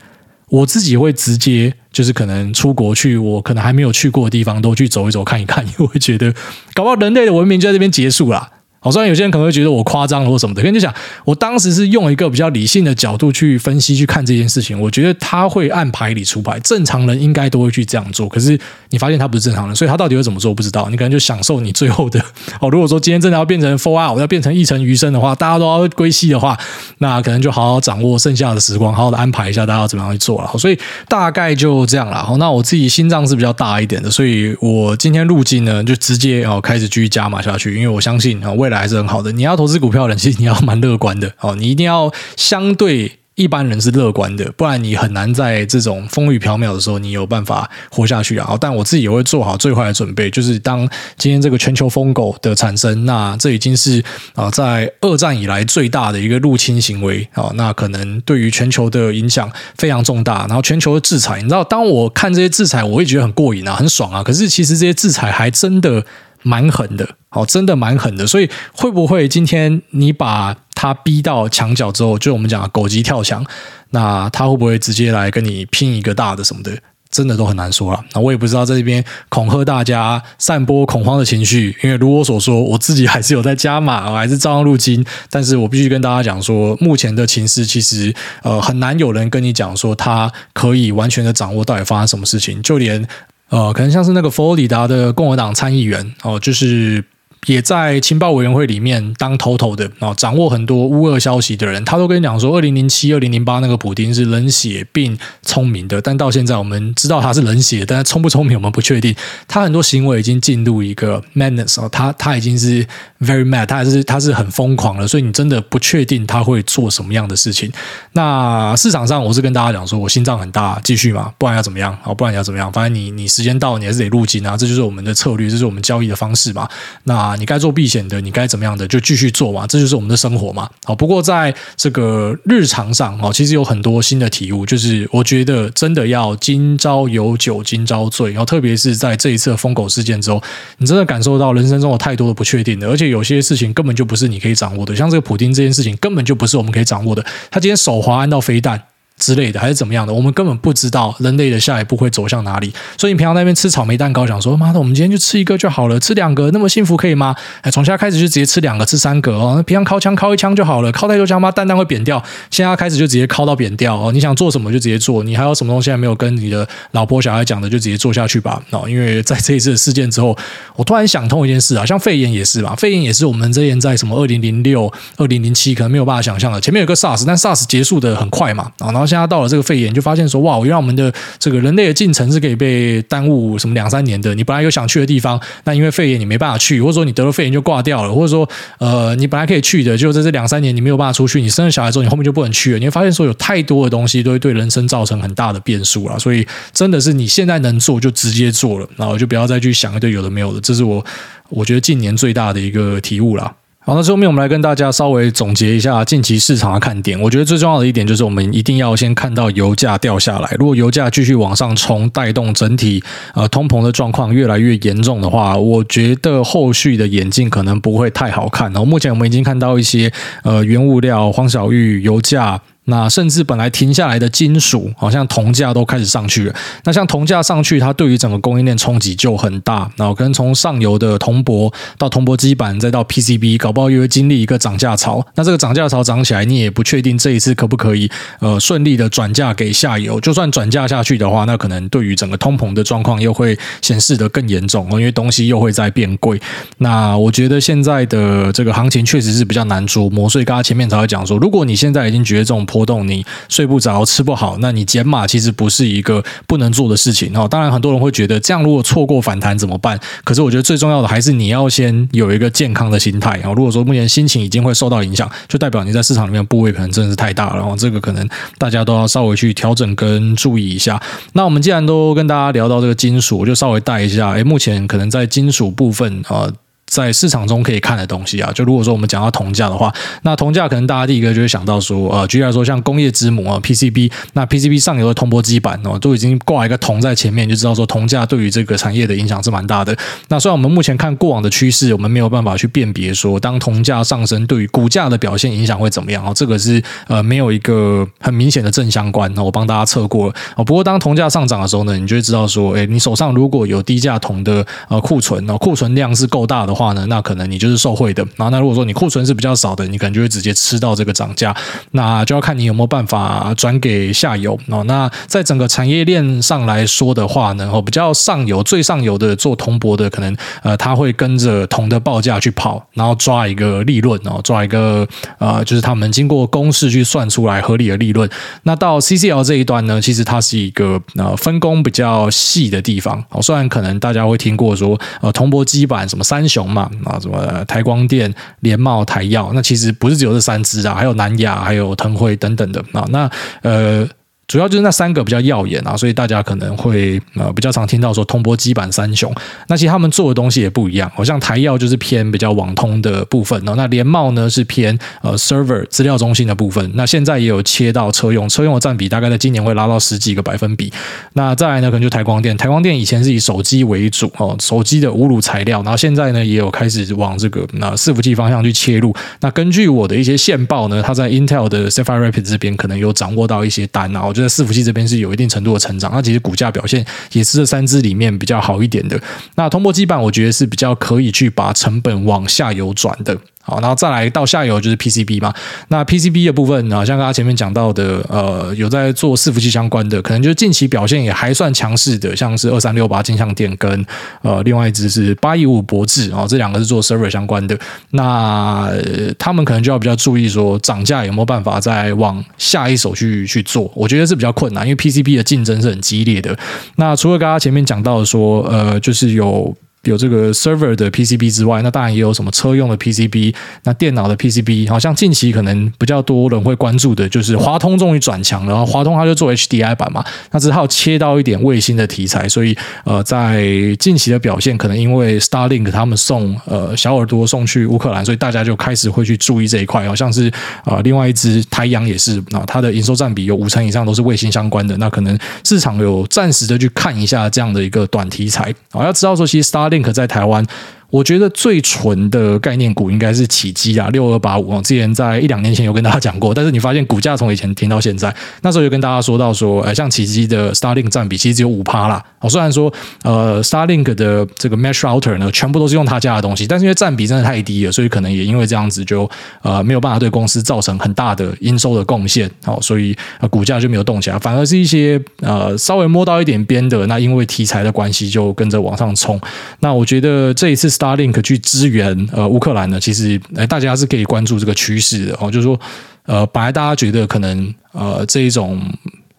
[0.50, 6.32] 我自己会直接就是可能出国去，我可能还没有去过的地方都去走一走看一看，因为我会觉得
[6.72, 8.52] 搞不好人类的文明就在这边结束了。
[8.78, 14.80] 好，虽然有些人可能会觉得我夸张了或什么的，跟你讲，我当时是用一个比较理性的角度去分析去看这件事情。
[14.80, 18.28] 我觉得他会按牌理出牌，正常人应该都会去这样做。
[18.28, 18.58] 可是
[18.90, 20.88] 你发现他不是正常人，所以他到底会怎么做，我不知道。
[20.88, 22.20] 你可能就享受你最后的
[22.60, 22.70] 哦。
[22.70, 26.56] 如果说今天真的要变成 Fallout，要变成一城余生的话，大家都要归西的话，
[26.98, 30.58] 那可能就好好掌握剩下的时光，好好的安排一下大家要怎么样去做了。
[30.58, 32.22] 所以大概就这样了。
[32.22, 39.30] 好，那我自己心脏是比较大一点的，所以我今天路径呢，就直接哦开始继续加码下去，因为我相信啊未来还是很好的。
[39.30, 48.56] 你要投资股票的人，其实你要蛮乐观的哦，你一定要相对一般人是乐观的，不然你很难在这种风雨飘渺的时候，你有办法活下去啊。
[48.60, 54.02] 但我自己也会做好最坏的准备，就是当今天这个全球疯狗的产生，那这已经是
[54.34, 60.46] 啊在二战以来最大的一个入侵行为啊，那可能对于全球的影响非常重大。
[60.48, 64.24] 然后全球的制裁，你知道，当我看这些制裁，我会觉得很过瘾啊，很爽啊。
[64.24, 66.04] 可是其实这些制裁还真的。
[66.46, 73.44] 蛮狠的，哦，真的蛮狠的，所以会不会今天你把他逼到墙角之后，就我们讲狗急跳墙，
[73.90, 76.70] 那他会不会直接来跟你拼一个大的什么的？
[77.10, 78.04] 真的都很难说了。
[78.12, 93.04] 那我也不知道在这边恐吓大家，散播恐慌的情绪，因为如我所说，我自己还是有在加码，还是照样入金，但是我必须跟大家讲说，目前的情势其实呃很难有人跟你讲说他可以完全的掌握到底发生什么事情，就连。
[93.48, 97.04] 呃，可能像是那个佛罗里达的共和党参议员哦，就是。
[97.46, 109.14] 也在情报委员会里面当头头的啊，掌握很多乌俄消息的人，他都跟你讲说，二零零七、二零零八那个普丁是冷血并聪明的，但到现在我们知道他是冷血，但是聪不聪明我们不确定。
[109.46, 112.84] 他很多行为已经进入一个 madness 哦，他他已经是
[113.20, 117.70] very mad，他还是他是很疯狂了，所以你真的不确定他会做什么样的事情。
[118.12, 121.96] 那市场上我是跟大家讲说，我心脏很大，继续嘛，不然要怎么样？
[122.02, 122.72] 哦，不然要怎么样？
[122.72, 126.68] 反正你你时间到，你还是得入金啊，这就是我们的策略，这是我们交易的方式嘛。
[127.04, 127.35] 那。
[127.36, 130.68] 你该做避险的，你该怎么样的就继续做嘛，这就是我们的生活嘛。
[130.84, 140.42] 好，不过在这个日常上哦，其实有很多新的体悟，就是我觉得真的要今朝有酒今朝醉，然后特别是在这一次的疯狗事件之后，
[140.78, 148.80] 你真的感受到人生中有太多的不确定的，而且有些事情根本就不是你可以掌握的，像这个普丁这件事情根本就不是我们可以掌握的，他今天手滑按到飞弹。
[149.18, 152.72] 之类的还是怎么样的，我们根本不知道人类的下一步会走向哪里。
[152.98, 157.34] 所以你平常在那边吃草莓蛋糕，想说妈的，我们今天就吃一个就好了，吃两个那么幸福可以吗？
[157.62, 159.54] 哎，从现在开始就直接吃两个、吃三个哦。
[159.56, 162.22] 那平常靠枪靠一枪就好了，靠太多枪，妈蛋蛋会扁掉。
[162.50, 164.12] 现在开始就直接靠到扁掉哦。
[164.12, 168.62] 你想做什么就直接做，你还有什么东西还没有跟你的老婆小孩讲的，就直接做下去吧。
[168.70, 170.36] 哦，因为在这一次的事件之后，
[170.76, 176.60] 我突然想通一件事啊，像肺炎也是嘛，肺炎也是我们之前在什么二零零六、二零零七可能没有办法想象的。
[176.60, 179.86] 前面有个 SARS，但 SARS 结束的很快嘛，然后现在到了这个肺炎。
[179.96, 184.34] 就发现说，哇，我让我们的这个人类的进程是可以被耽误什么两三年的。
[184.34, 188.46] 你本来有想去的地方，那因为肺炎你没办法去，或者说你得了肺炎就挂掉了，或者说
[188.78, 192.78] 呃，你本来可以去的，就在这两三年你没有办法出去，你生了小孩之后，你后面就不能去了。
[192.78, 196.18] 你会发现说，有太多的东西都会对人生造成很大的变数了。
[196.18, 200.60] 所以真的是你现在能做就直接做了，然后就不要再去想一堆有的没有的。
[200.60, 201.02] 这是我
[201.48, 203.50] 我觉得近年最大的一个体悟了。
[203.88, 207.16] 好，那最后面我们来跟大家稍微总结一下近期市场的看点。
[207.20, 210.56] 我觉得最重要的一点就是，我们一定要先看到油价掉下来。
[210.58, 213.00] 如果油价继续往上冲，带动整体
[213.34, 218.66] 呃通膨的状况越来越严重的话，我觉得后续的演进可能不会太好看。
[218.72, 222.60] 然后目前我们已经看到一些呃原物料、黄小玉、油价。
[222.86, 226.54] 那甚至本来停下来的金属，好像铜价都开始上去了。
[226.84, 229.90] 那像铜价上去，它对于整个供应链冲击就很大。
[229.96, 235.24] 然后跟从上游的铜箔到铜箔基板，再到 PCB，搞不好又会经历一个涨价潮。
[235.34, 238.08] 那这个涨价潮涨起来，你也不确定这一次可不可以
[238.40, 240.20] 呃顺利的转嫁给下游。
[240.20, 246.40] 就算转嫁下去的话，那可能对于整个通膨的状况又会显示得更严重，因为东西又会在变贵。
[246.78, 250.28] 那我觉得现在的这个行情确实是比较难捉摸。
[250.28, 257.48] 所以刚刚前面才会讲说，如果你现在已经觉得这种，波动，你睡不着，吃不好，那你减码其实不是一个不能做的事情哦。
[257.50, 259.98] 当然，很多人会觉得这样如果错过反弹怎么办？
[260.24, 263.50] 可是我觉得最重要的还是你要先有一个健康的心态啊。
[263.54, 271.00] 如果说目前心情已经会受到影响，就代表你在市场里面部位可能真的是太大了，然后这个可能大家都要稍微去调整跟注意一下。
[271.32, 274.32] 那我们既然都跟大家聊到这个金属，我就稍微带一下。
[274.32, 276.52] 诶，目前可能在金属部分啊。
[276.86, 289.96] 在市场中可以看的东西啊，就如果说我们讲到铜价的话，那铜价可能大家第一个就会想到说，呃，举例来说，像工业之母啊，PCB，那 PCB 上游的铜箔基板哦，都已经挂一个铜在前面，就知道说铜价对于这个产业的影响是蛮大的。
[290.28, 299.32] 那虽然我们目前看过往的趋势，我们没有办法去辨别说，当铜价上升对于股价的表现影响会怎么样哦，这个是呃没有一个很明显的正相关。
[299.34, 300.64] 那我帮大家测过了哦。
[300.64, 308.22] 不过当铜价上涨的时候呢，你就会知道说，诶，你手上如果有低价铜的呃库存哦，库存量是够大的话呢，那可能你就是受惠的。
[308.36, 311.56] 然后，那如果说你库存是比较少的，你可能就会直接吃到这个涨价。
[311.92, 314.84] 那就要看你有没有办法转给下游哦。
[314.84, 325.08] 那在整个产业链上来说的话呢，哦，比较上游、最上游的做铜箔的，可能呃，他会跟着铜的报价去跑，然后抓一个利润哦，抓一个
[325.38, 328.28] 呃，就是他们经过公式去算出来合理的利润。
[328.64, 333.40] 那到 CCL 这一段呢，其实它是一个呃分工比较细的地方哦。
[333.40, 336.90] 虽然可能大家会听过说呃，铜箔基板什么三雄嘛。
[337.04, 343.30] 啊，什么台光电、联茂、台药，那其实不是只有这三只啊，还有南亚、还有腾辉等等的啊，那
[343.62, 344.08] 呃。
[344.48, 349.34] 主要就是那三个比较耀眼啊，所以大家可能会呃比较常听到说通波基板三雄。
[349.66, 353.74] 那其实他们做的东西也不一样，好像台燿就是偏比较网通的部分哦。
[353.76, 356.88] 那联茂呢是偏呃 server 资料中心的部分。
[356.94, 360.92] 那现在也有切到车用，车用的占比大概在今年会拉到十几个百分比。
[361.32, 369.12] 那再来呢，可能就台光电，台光电以前是以手机为主哦，手机的无炉材料，然后现在呢也有开始往这个那伺服器方向去切入。
[369.40, 374.35] 那根据我的一些线报呢，他在 Intel 的 Sapphire Rapids 这边可能有掌握到一些单然后。
[374.36, 379.20] 就在伺服器这边是有一定程度的成长，那其实股价表现也是这三只里面比较好一点的。
[379.54, 383.36] 那通过基板，我觉得是比较可以去把成本往下游转的。
[383.66, 385.52] 好，然后再来到下游就是 PCB 嘛。
[385.88, 394.06] 那 PCB 的部分呢，像刚刚前面讲到的，呃，有在做伺服器相关的，可能就是近期表现也还算强势的，像是二三六八金像电跟
[394.42, 397.76] 呃，另外一只是八一五博智啊，这两个是做 server 相关的。
[398.10, 398.88] 那、
[399.36, 403.90] 他们可能就要比较注意说，涨价有没有办法再往下一手去去做？
[403.96, 406.56] 我觉得是比较困难，因为 PCB 的竞争是很激烈的。
[406.94, 409.76] 那除了刚刚前面讲到的说，呃，就是有。
[410.10, 423.64] 有这个 server 的 PCB 之外，那当然也有什么车用的 PCB，那电脑的 PCB，好像近期可能比较多人会关注的就是华通终于转强了，然后华通它就做 HDI 版嘛，那只好切到一点卫星的题材，所以呃，在
[423.98, 430.50] 近期的表现可能因为 Starlink 他们送呃小耳朵送去乌克兰，所以大家就开始会去注意这一块，好像是
[430.84, 438.74] 呃另外一只台阳也是啊，它的营收占比有五成以上都是卫星相关的，那可能市场有暂时的去看一下这样的一个短题材。
[438.90, 440.64] 啊，要知道说其实 Starlink 宁可在台湾
[441.10, 444.80] 我觉得最纯的概念股应该是奇迹啊，六二八五。
[444.82, 452.22] 之前在一两年前有跟大家讲过，但是你发现股价从以前停到现在，那时候有跟大家说到说，呃，像奇迹的 Starlink 占比其实只有五趴啦。
[452.40, 452.92] 哦，虽然说
[453.22, 459.28] 呃 Starlink 的这个 Mesh Router 呢，全部都是用他家的东西，但是因为占比真的太低了，所以可能也因为这样子就
[459.62, 462.50] 呃没有办法对公司造成很大的营收的贡献。
[462.64, 469.40] 哦，所以呃股价就没有动起来，反而是一些呃稍微摸到一点边的，那因为题材的关系就跟着往上冲。
[469.80, 475.78] 那我觉得这一次 Starlink 去支援呃乌克兰呢，其实呃大家是可以关注这个趋势的哦，就是说
[476.24, 478.80] 呃本来大家觉得可能呃这一种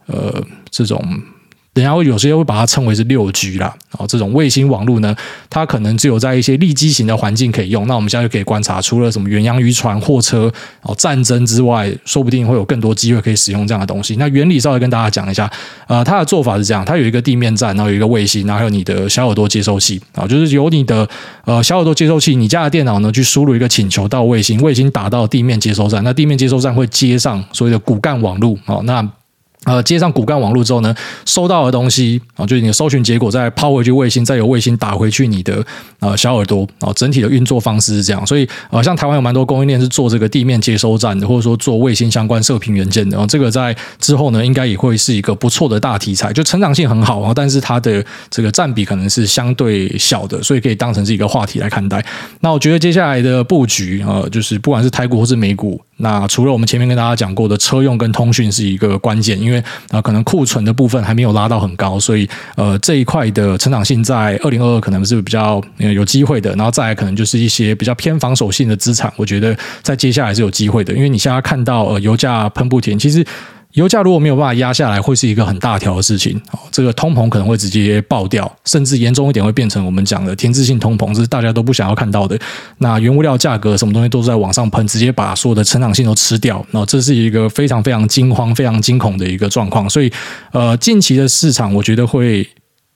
[0.06, 1.02] 呃这种。
[1.78, 5.16] 人家会有些会把它称为是六 G 啦，哦，这种卫星网络呢，
[5.48, 7.86] 它可能只有在一些立基型的环境可以用。
[7.88, 14.16] 那我们现在就可以观察，除了什么远洋渔船、货车、哦战争之外，说不定会有更多机会可以使用这样的东西。
[14.16, 15.48] 那原理稍微跟大家讲一下，
[15.88, 21.08] 呃，它的做法是这样：它有一个地面站，然后有一个卫星，然后还有你的小耳朵接收器啊，就是由你的
[21.46, 29.08] 呃小耳朵接收器，你家的电脑呢去输入一个请求到卫星，卫星打到地面接收站，那地面接收站会接上所谓的骨干网络哦，那。
[29.67, 35.62] 呃，接上骨干网络之后呢，收到的东西啊，就是你的搜寻结果再抛回去卫星，再由卫星打回去你的
[35.99, 38.25] 呃小耳朵啊，整体的运作方式是这样。
[38.25, 43.17] 所以呃，像台湾有蛮多供应链是做这个地面接收站的，或者说做卫星相关射频元件的。
[43.17, 52.01] 然后这个在之后呢，应该也会是一个不错的大题材，就成长性很好啊，但是它的这个占比可能是相对小的，所以可以当成是一个话题来看待。
[52.39, 55.82] 那我觉得接下来的布局呃，就是不管是台股或是美股。
[55.98, 66.54] 那除了我们前面跟大家讲过的车用跟通讯是一个关键，因为啊可能库存的部分还没有拉到很高，所以呃这一块的成长性在二零二二可能是比较有机会的。
[66.56, 73.26] 然后再来可能就是一些比较偏防守性的资产，我觉得在接下来是有机会的，因为你现在看到呃油价喷不停，其实。
[73.78, 76.36] 油价如果没有办法压下来，会是一个很大条的事情。
[76.52, 82.36] 哦，这个通膨可能会直接爆掉，甚至严重一点会变成我们讲的停滞性通膨，这是大家都不想要看到的。
[82.80, 86.66] 那原物料价格什么东西都在往上喷，直接把所有的成长性都吃掉。
[86.72, 89.88] 那这是一个非常非常惊慌、非常惊恐的一个状况。
[89.88, 90.12] 所以，
[90.52, 92.50] 呃，近期的市场我觉得会。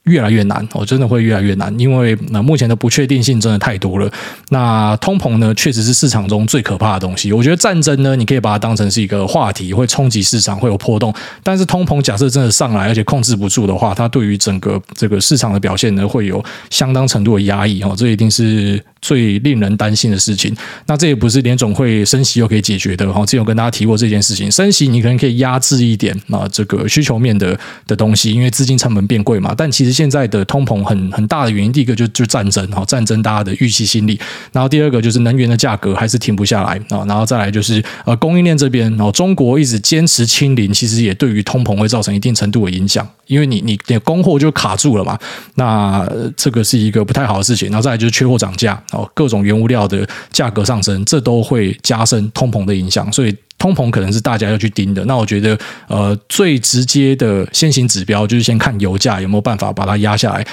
[0.05, 4.11] 越来越难，我真的会越来越难，因为那目前的不确定性真的太多了。
[4.49, 7.31] 那通膨呢，确实是市场中最可怕的东西。
[7.31, 11.13] 我觉得战争呢，你可以把它当成是一个话题，会冲击市场，会有波动。
[11.43, 17.93] 但是通膨假设真的上来，而且控制不住的话，它对于整个这个市场的表现呢，会有相当程度的压抑哦。
[17.95, 20.55] 这一定是最令人担心的事情。
[20.85, 23.25] 那这也不是联总会升息又可以解决的哈。
[23.25, 29.53] 之前有跟大家提过这件事情，升息你可能可以压制一点啊，这个需求面的的东西，因为资金成本变贵嘛。
[29.57, 34.19] 但其实现在的通膨很很大的原因，第一个就就战争哈，战争大家的预期心理，
[34.51, 45.17] 然后第二个就是能源的价格还是停不下来啊，然后再来就是呃供应链这边，然后中国一直坚持清零，其实也对于通膨会造成一定程度的影响，因为你你你供货就卡住了嘛，
[45.55, 53.35] 那这个是一个不太好的事情，然后再来就是缺货涨价哦，各种原物料的价格上升，这都会加深通膨的影响，所以。
[53.57, 55.55] 通膨可能是大家要去盯的，那我觉得，
[55.87, 60.43] 呃，最直接的先行指标就是先看油价有没有办法把它压下来，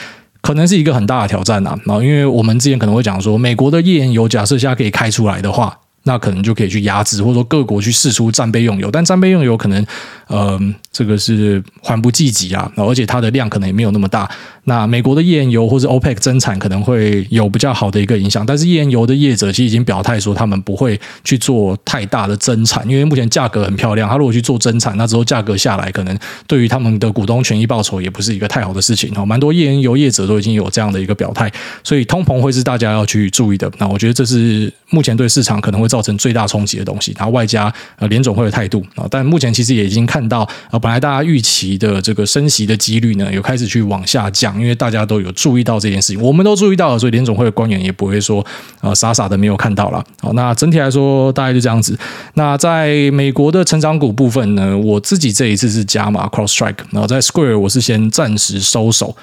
[0.42, 1.74] 可能是一个很大的挑战呐。
[1.86, 5.74] 然后，因为我们之前可能会讲说，美国的页岩油假设现在可以开出来的话，
[6.08, 9.84] 那可能就可以去压制，或者说各国去试出战备用油，但战备用油可能，
[10.26, 10.58] 呃，
[10.90, 14.26] 这个是缓不济急啊，而且它的量可能也没有那么大。
[14.64, 29.10] 那美国的页岩油或者 OPEC 增产可能会有比较好的一个影响，但是页岩油的业者其实已经表态说他们不会去做太大的增产，因为目前价格很漂亮，他如果去做增产，那之后价格下来，可能对于他们的股东权益报酬也不是一个太好的事情。
[29.16, 31.50] 哦，蛮多页岩油业者都已经有这样的一个表态，
[31.82, 33.70] 所以通膨会是大家要去注意的。
[33.78, 37.12] 那我觉得这是目前对市场可能会造造成最大冲击的东西。
[37.16, 44.58] 然后外加呃联总会的态度啊，但目前其实也已经看到呃本来大家预期的这个升息的几率呢，有开始去往下降。
[44.60, 48.44] 因为大家都有注意到这件事情，我们都注意到了，所以联总会的官员也不会说、
[48.80, 50.04] 呃、傻傻的没有看到了。
[50.20, 51.98] 好，那整体来说大概就这样子。
[52.34, 59.16] 那在美国的成长股部分呢，我自己这一次是加码 Cross Strike，然后在 Square 我是先暂时收手。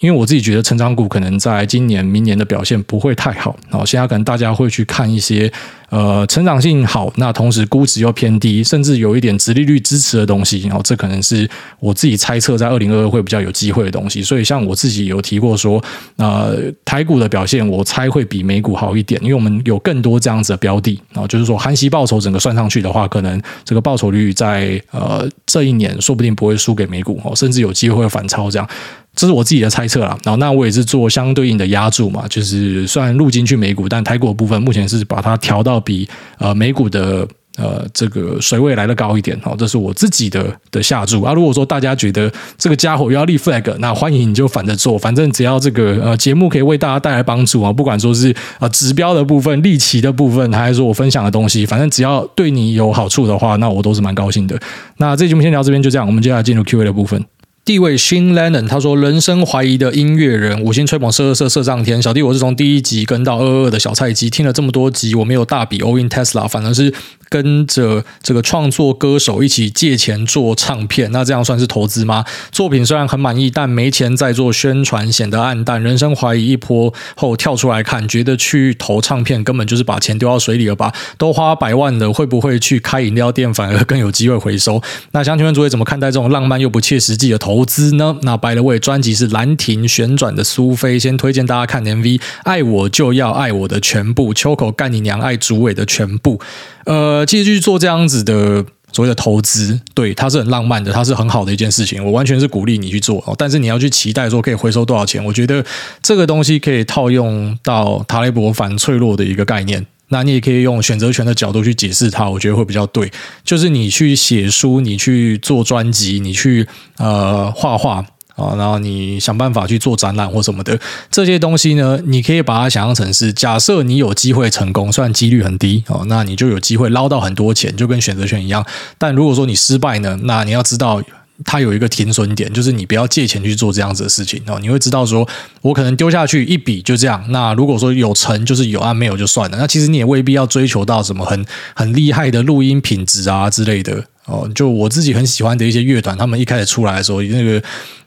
[0.00, 3.54] 因为我自己觉得成长股可能在今年、明年的表现不会太好。
[3.68, 5.50] 然后现在可能大家会去看一些
[5.90, 10.60] 呃成长性好，那同时估值又偏低，甚至有一点殖利率支持的东西。
[10.62, 11.48] 然后这可能是
[11.80, 14.22] 我自己猜测在二零二二会比较有机会的东西。
[14.22, 15.82] 所以像我自己有提过说，
[16.16, 20.98] 呃，台股的表现我猜会比美股好一点，因为我们有更多这样子的标的。
[21.12, 28.66] 然后就是说，含息报酬整个算上去的话，可能这个报酬率在呃这一年说不定不会输给美股，甚至有机会反超这样。
[29.14, 37.26] 这是我自己的猜测啦，然后那我也是做相对应的压注嘛，就是虽然入金去美股，但台股的部分目前是把它调到比呃美股的
[37.58, 41.34] 呃这个水位来得高一点，哦，这是我自己的的下注啊。
[41.34, 54.58] 如果说大家觉得这个家伙又要立 flag，那欢迎你就反着做，反正只要这个呃节目可以为大家带来帮助啊，不管说是呃指标的部分、利期的部分，还是说我分享的东西，反正只要对你有好处的话，那我都是蛮高兴的。
[54.98, 57.22] 那这节目先聊这边就这样，我们接下来进入 Q&A 的部分。
[57.70, 62.02] 地位 Shin Lennon 他说：“人生怀疑的音乐人，五星吹捧射射射射上天。
[62.02, 66.92] 小弟我是从第一集跟到二二的小菜鸡，听了这么多集，我没有大笔 all in Tesla，反而是。”
[67.30, 72.24] 跟着这个创作歌手一起借钱做唱片，那这样算是投资吗？
[72.50, 75.80] 作品虽然很满意，但没钱再做宣传，显得黯淡。
[75.80, 80.92] 人生怀疑一波后跳出来看，觉得去投唱片根本就是把钱丢到水里了吧？
[81.16, 84.82] 都花百万的，会不会去开饮料店反而更有机会回收？
[85.12, 88.16] 那想请问诸位怎么看待这种浪漫又不切实际的投 投资呢？
[88.22, 96.40] 那 By the way，专辑是兰亭旋转的苏菲，先推荐大家看 MV，爱我就要爱我的全部，秋口干你娘，爱主委的全部。
[96.86, 103.34] 呃，继续做这样子的所谓的投资，对，它是很浪漫的，它是很好的一件事情，我完全是鼓励你去做哦。
[103.36, 105.62] 但是你要去期待说可以回收多少钱，我觉得
[106.02, 113.10] 这个东西可以套用到塔雷伯反脆弱的一个概念，那你也可以用选择权的角度去解释它，我觉得会比较对。
[113.42, 116.68] 就是你去写书，你去做专辑，你去
[116.98, 118.04] 呃画画。
[118.36, 120.78] 啊，然后你想办法去做展览或什么的
[121.10, 128.64] 这些东西呢，你可以把它想象成是，假设你有机会成功，虽然几率很低哦，那你就有机会捞到很多钱，就跟选择权一样。
[128.96, 131.02] 但如果说你失败呢，那你要知道
[131.44, 134.58] 它有一个停损点，就是你不要借钱去做这样子的事情哦。
[134.60, 135.28] 你会知道说，
[135.62, 137.24] 我可能丢下去一笔就这样。
[137.30, 139.56] 那如果说有成就是有，啊没有就算了。
[139.58, 144.50] 那其实你也未必要追求到什么很 很厉害的录音品质啊之类的哦。
[144.54, 147.62] 就我自己很喜欢的一些乐团，他们一开始出来的时候那个。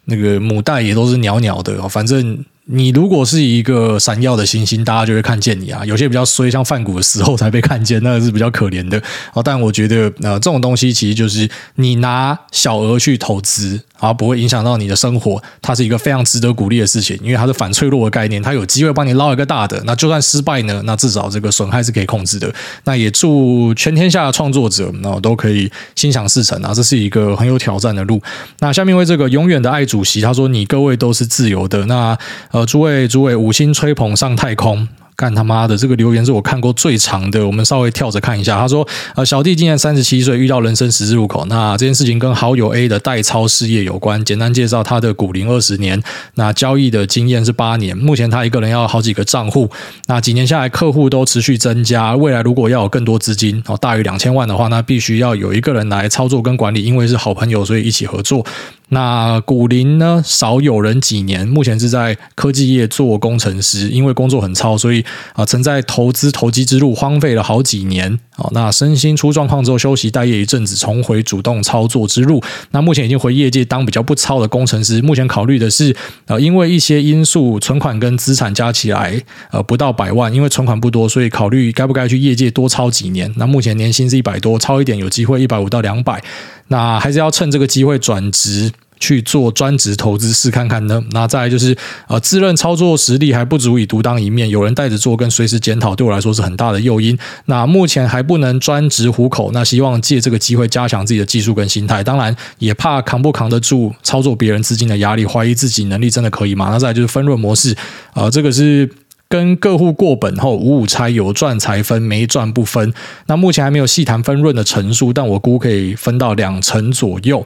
[0.05, 2.43] 那个母带也都是袅袅的哦，反正。
[2.65, 5.83] 你如果是一个闪耀的星星，大家就会看见你啊。
[5.85, 9.01] 有些比较衰，像梵谷的时候才被看见，那个是比较可怜的。
[9.43, 15.41] 但我觉得，呃，这种东西其实就是你拿小额去投资，啊，不会影响到你的生活。
[15.61, 19.81] 它是一个非常值得鼓励的事情，因为它是反脆弱的概念，它有机会帮你捞一个大的。
[19.85, 22.53] 那就算失败呢，那至少这个损害是可以控制的。
[22.83, 26.73] 那也祝全天下的创作者，那都可以心想事成啊。
[26.73, 28.21] 这是一个很有挑战的路。
[28.59, 32.17] 那下面为这个永远的爱主席，他说：“你各位都是自由的。”那
[32.51, 34.85] 呃，诸位，诸位，五星吹捧上太空。
[35.23, 35.77] 干他妈的！
[35.77, 37.47] 这个留言是我看过最长的。
[37.47, 38.59] 我们稍微跳着看一下。
[38.59, 41.45] 他说：“呃，小弟今年三十七岁，遇到人生十字路口。
[41.45, 44.21] 那这件事情跟好友 A 的代操事业有关。
[44.25, 47.97] 简单介绍他的股龄二十年，那交易的经验是八年。
[47.97, 49.69] 目前他一个人要好几个账户。
[50.07, 52.13] 那几年下来，客户都持续增加。
[52.17, 56.83] 未来如果要有更多资金，哦，大于两千万的话，那必须要有一个人来操作跟管理。
[56.83, 58.45] 因为是好朋友，所以一起合作。”
[58.93, 65.03] 那股龄呢，少有人几年，目前是在科技业做工程师，因为工作很操，所以
[65.33, 68.19] 啊，曾在投资投机之路荒废了好几年。
[68.35, 72.41] 啊，那身心出状况之后休息待业一阵子，重回主动操作之路。
[72.71, 83.31] 那目前已经回业界当比较不操的工程师，目前考虑的是，呃，因为一些因素，存款跟资产加起来呃不到百万，因为存款不多，所以考虑该不该去业界多操几年。
[83.37, 86.21] 那目前年薪是一百多，操一点有机会一百五到两百。
[86.69, 88.71] 那还是要趁这个机会转职。
[88.99, 91.03] 去做专职投资试看看呢？
[91.11, 91.75] 那再来就是，
[92.07, 97.17] 呃，自认操作实力还不足以独当一面，有人带着做跟随时检讨，对我来说是很大的诱因。
[97.45, 102.03] 那目前还不能专职糊口，那希望借这个机会加强自己的技术跟心态。
[102.03, 106.69] 当然，也怕扛不扛得住操作别人资金的压力，怀疑自己能力真的可以吗？
[106.71, 107.75] 那再来就是分润模式，
[108.13, 108.89] 呃，这个是
[109.27, 112.93] 跟客户过本后五五拆，有赚才分，没赚不分。
[113.27, 117.45] 那目前还没有细谈分润的成数，但我估可以分到两成左右。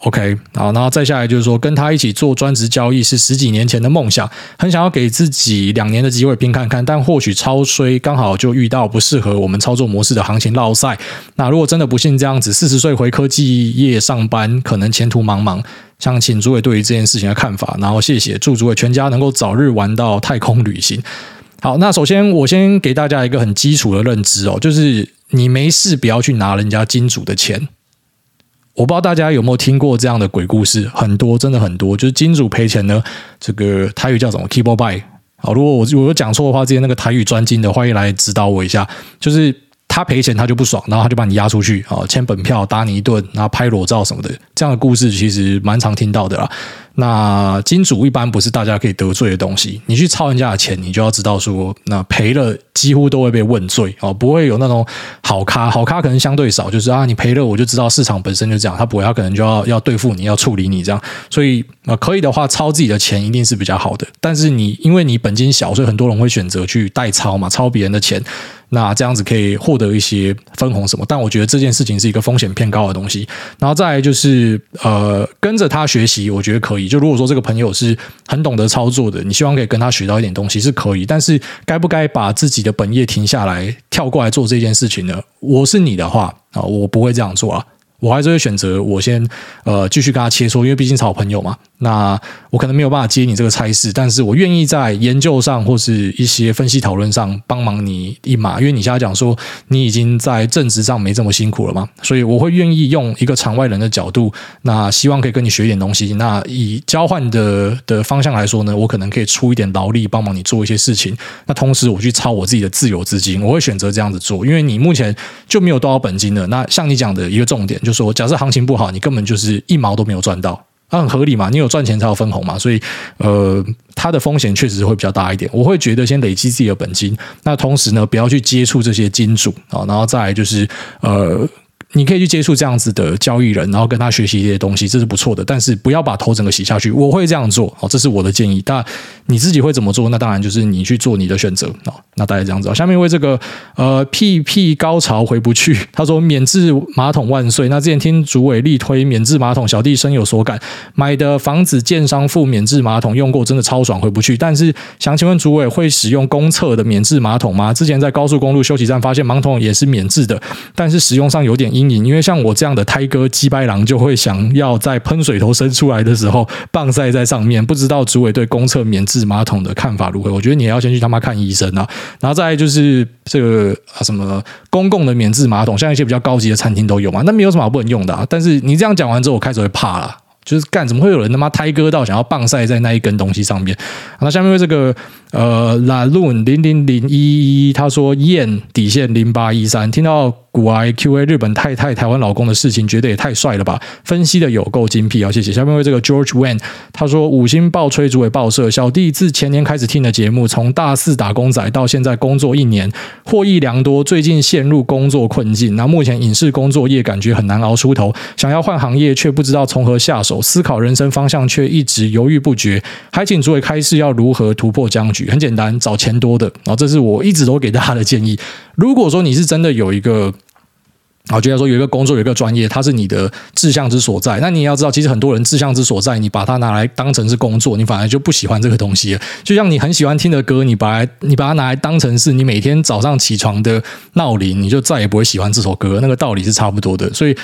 [0.00, 4.28] OK，好，然后再下来就是说，跟他一起做专职交易是十几年前的梦想，
[4.58, 10.98] 很想要给自己两年的机会拼看看，但或许超衰，刚好就遇到不适合我们操作模式的行情落赛。
[11.36, 15.62] 那如果真的不幸这样子，四十岁回科技业上班，可能前途茫茫。
[15.98, 21.00] 想请诸位对于这件事情的看法，然后谢谢，祝诸位全家能够早日玩到太空旅行。
[21.60, 27.68] 好，那首先我先给大家一个很基础的认知哦，就是你没事不要去拿人家金主的钱。
[28.74, 31.96] 我不知道大家有没有听过这样的鬼故事，很多，真的很多。
[31.96, 33.02] 就是金主赔钱呢，
[33.38, 35.02] 这个台语叫什么？Keep buy。
[35.36, 38.88] 好，如果我我有讲错的话，之前那个台语专精的，欢迎来指导我一下。
[39.20, 39.54] 就是
[39.88, 46.50] 他赔钱，他就不爽，然后他就把你押出去，啊，签本票，打你一顿，然后拍裸照什么的，这样的故事其实蛮常听到的啦。
[46.94, 54.86] 那金主一般不是大家可以得罪的东西，你去抄人家的钱，你就要知道说，那赔了几乎都会被问罪哦，不会有那种
[55.22, 61.00] 好咖，好咖可能相对少，就是啊，你赔了我就知道市场本身就这样，他不会，他可能就要要对付你，要处理你这样，
[61.30, 68.22] 所以啊，可以的话抄自己的钱一定是比较好的，但是你因为你本金小，所以很多人会选择去代抄嘛，抄别人的钱。
[68.74, 73.28] 那这样子可以获得一些分红什么，但我觉得这件事情是一个风险偏高的东西。
[73.58, 76.81] 然后再来就是呃，跟着他学习，我觉得可以。
[76.88, 81.06] 就如果说这个朋友是很懂得操作的，你希望可以跟他学到一点东西是可以。
[81.06, 85.22] 但是该不该把自己的本业停下来，跳过来做这件事情呢？
[85.40, 87.66] 我是你的话啊，我不会这样做啊。
[88.02, 89.24] 我还是会选择我先
[89.62, 91.56] 呃继续跟他切磋，因为毕竟是好朋友嘛。
[91.78, 99.36] 那我可能没有办法接你这个差事，但是我愿意在研究上或是一些分析讨论上帮忙你一马，因为你现在讲说
[99.68, 104.32] 你已经在正职上没这么辛苦了嘛，所以我会愿意用一个场外人的角度，
[104.62, 106.14] 那希望可以跟你学一点东西。
[106.14, 111.16] 那以交换的的方向来说呢，我可能可以出一点劳力帮忙你做一些事情。
[111.46, 115.14] 那同时我去抄我自己的自由资金，我会选择这样子做，因为你目前
[115.48, 116.46] 就没有多少本金了。
[116.46, 120.64] 那像你讲的一个重点就说，假设行情不好，你根本就是一毛都没有赚到。
[120.90, 122.80] 那很合理嘛，你有赚钱才有分红嘛，所以
[123.16, 123.64] 呃，
[123.94, 125.50] 它的风险确实会比较大一点。
[125.52, 130.68] 我会觉得先累积自己的本金，那同时呢，不要去接触这些金主啊，然后再就是
[131.00, 131.48] 呃。
[131.94, 135.44] 你可以去接触这样子的交易人，然后跟他学习一些东西，这是不错的。
[135.44, 136.90] 但是不要把头整个洗下去。
[136.90, 138.62] 我会这样做，哦，这是我的建议。
[138.64, 138.82] 但
[139.26, 140.08] 你自己会怎么做？
[140.08, 141.92] 那当然就是你去做你的选择哦。
[142.14, 142.74] 那大概这样子。
[142.74, 143.38] 下面为这个
[143.76, 147.68] 呃屁屁高潮回不去，他说免治马桶万岁。
[147.68, 150.58] 那之前听主委力推免治马桶，小弟深有所感。
[150.94, 154.34] 买的房子建商附免治马桶用过，真的超爽，回不去。
[154.34, 157.74] 但是想请问主委会使用公厕的免治马桶吗？
[157.74, 160.40] 之前在高速公路休息站发现马桶也是免治的，
[160.74, 161.81] 但是使用上有点阴。
[161.82, 167.64] 阴影因为像我这样的胎哥击败狼，就会想要在喷水头伸出来的时候棒塞在上面。
[167.64, 170.32] 不知道主委对公厕免治马桶的看法如何？
[170.32, 171.86] 我觉得你也要先去他妈看医生啊。
[172.20, 178.24] 然后再就是这个啊什么公共的免治马桶，像一些比较高级的餐厅都有嘛，那没有什么好不能用的啊。
[178.28, 180.16] 但是你这样讲完之后，我开始会怕了。
[180.44, 183.76] 就是干，怎么会有人他妈胎哥到想要棒晒在那一根东西上面？
[184.20, 184.94] 那下面为这个
[185.32, 190.34] 呃拉伦零零零一一，他说燕底线零八一三，听到。
[190.52, 193.80] 股癌 QA 日本太太台湾老公的事情，觉得也太帅了吧？
[194.04, 195.32] 分析的有够精辟啊！
[195.32, 195.50] 谢谢。
[195.50, 196.60] 下面为这个 George Wen，
[196.92, 202.92] 他说五星爆吹主委报社，小弟自前年开始听的节目，从大四打工仔到现在工作一年，
[203.24, 204.04] 获益良多。
[204.04, 212.82] 最近陷入工作困境，那目前影视工作业感觉很难熬出头，想要换行业却不知道从何下手，思考人生方向却一直犹豫不决。
[213.10, 215.28] 还请主委开示要如何突破僵局？
[215.28, 216.46] 很简单，找钱多的。
[216.64, 218.38] 然后这是我一直都给大家的建议。
[218.76, 220.32] 如果说你是真的有一个。
[221.28, 224.40] 好，觉得说有一个工作，有一个专业，它是你的志向之所在。
[224.40, 229.16] 那你也要知道，其实很多人志向之所在，你把它拿来当成是工作，你反而就不喜欢这个东西。
[229.44, 233.80] 就像你很喜欢听的歌，你把它你把它拿来当成是你每天早上起床的
[234.14, 236.00] 闹铃，你就再也不会喜欢这首歌。
[236.02, 237.08] 那个道理是差不多的。
[237.14, 237.36] 所以。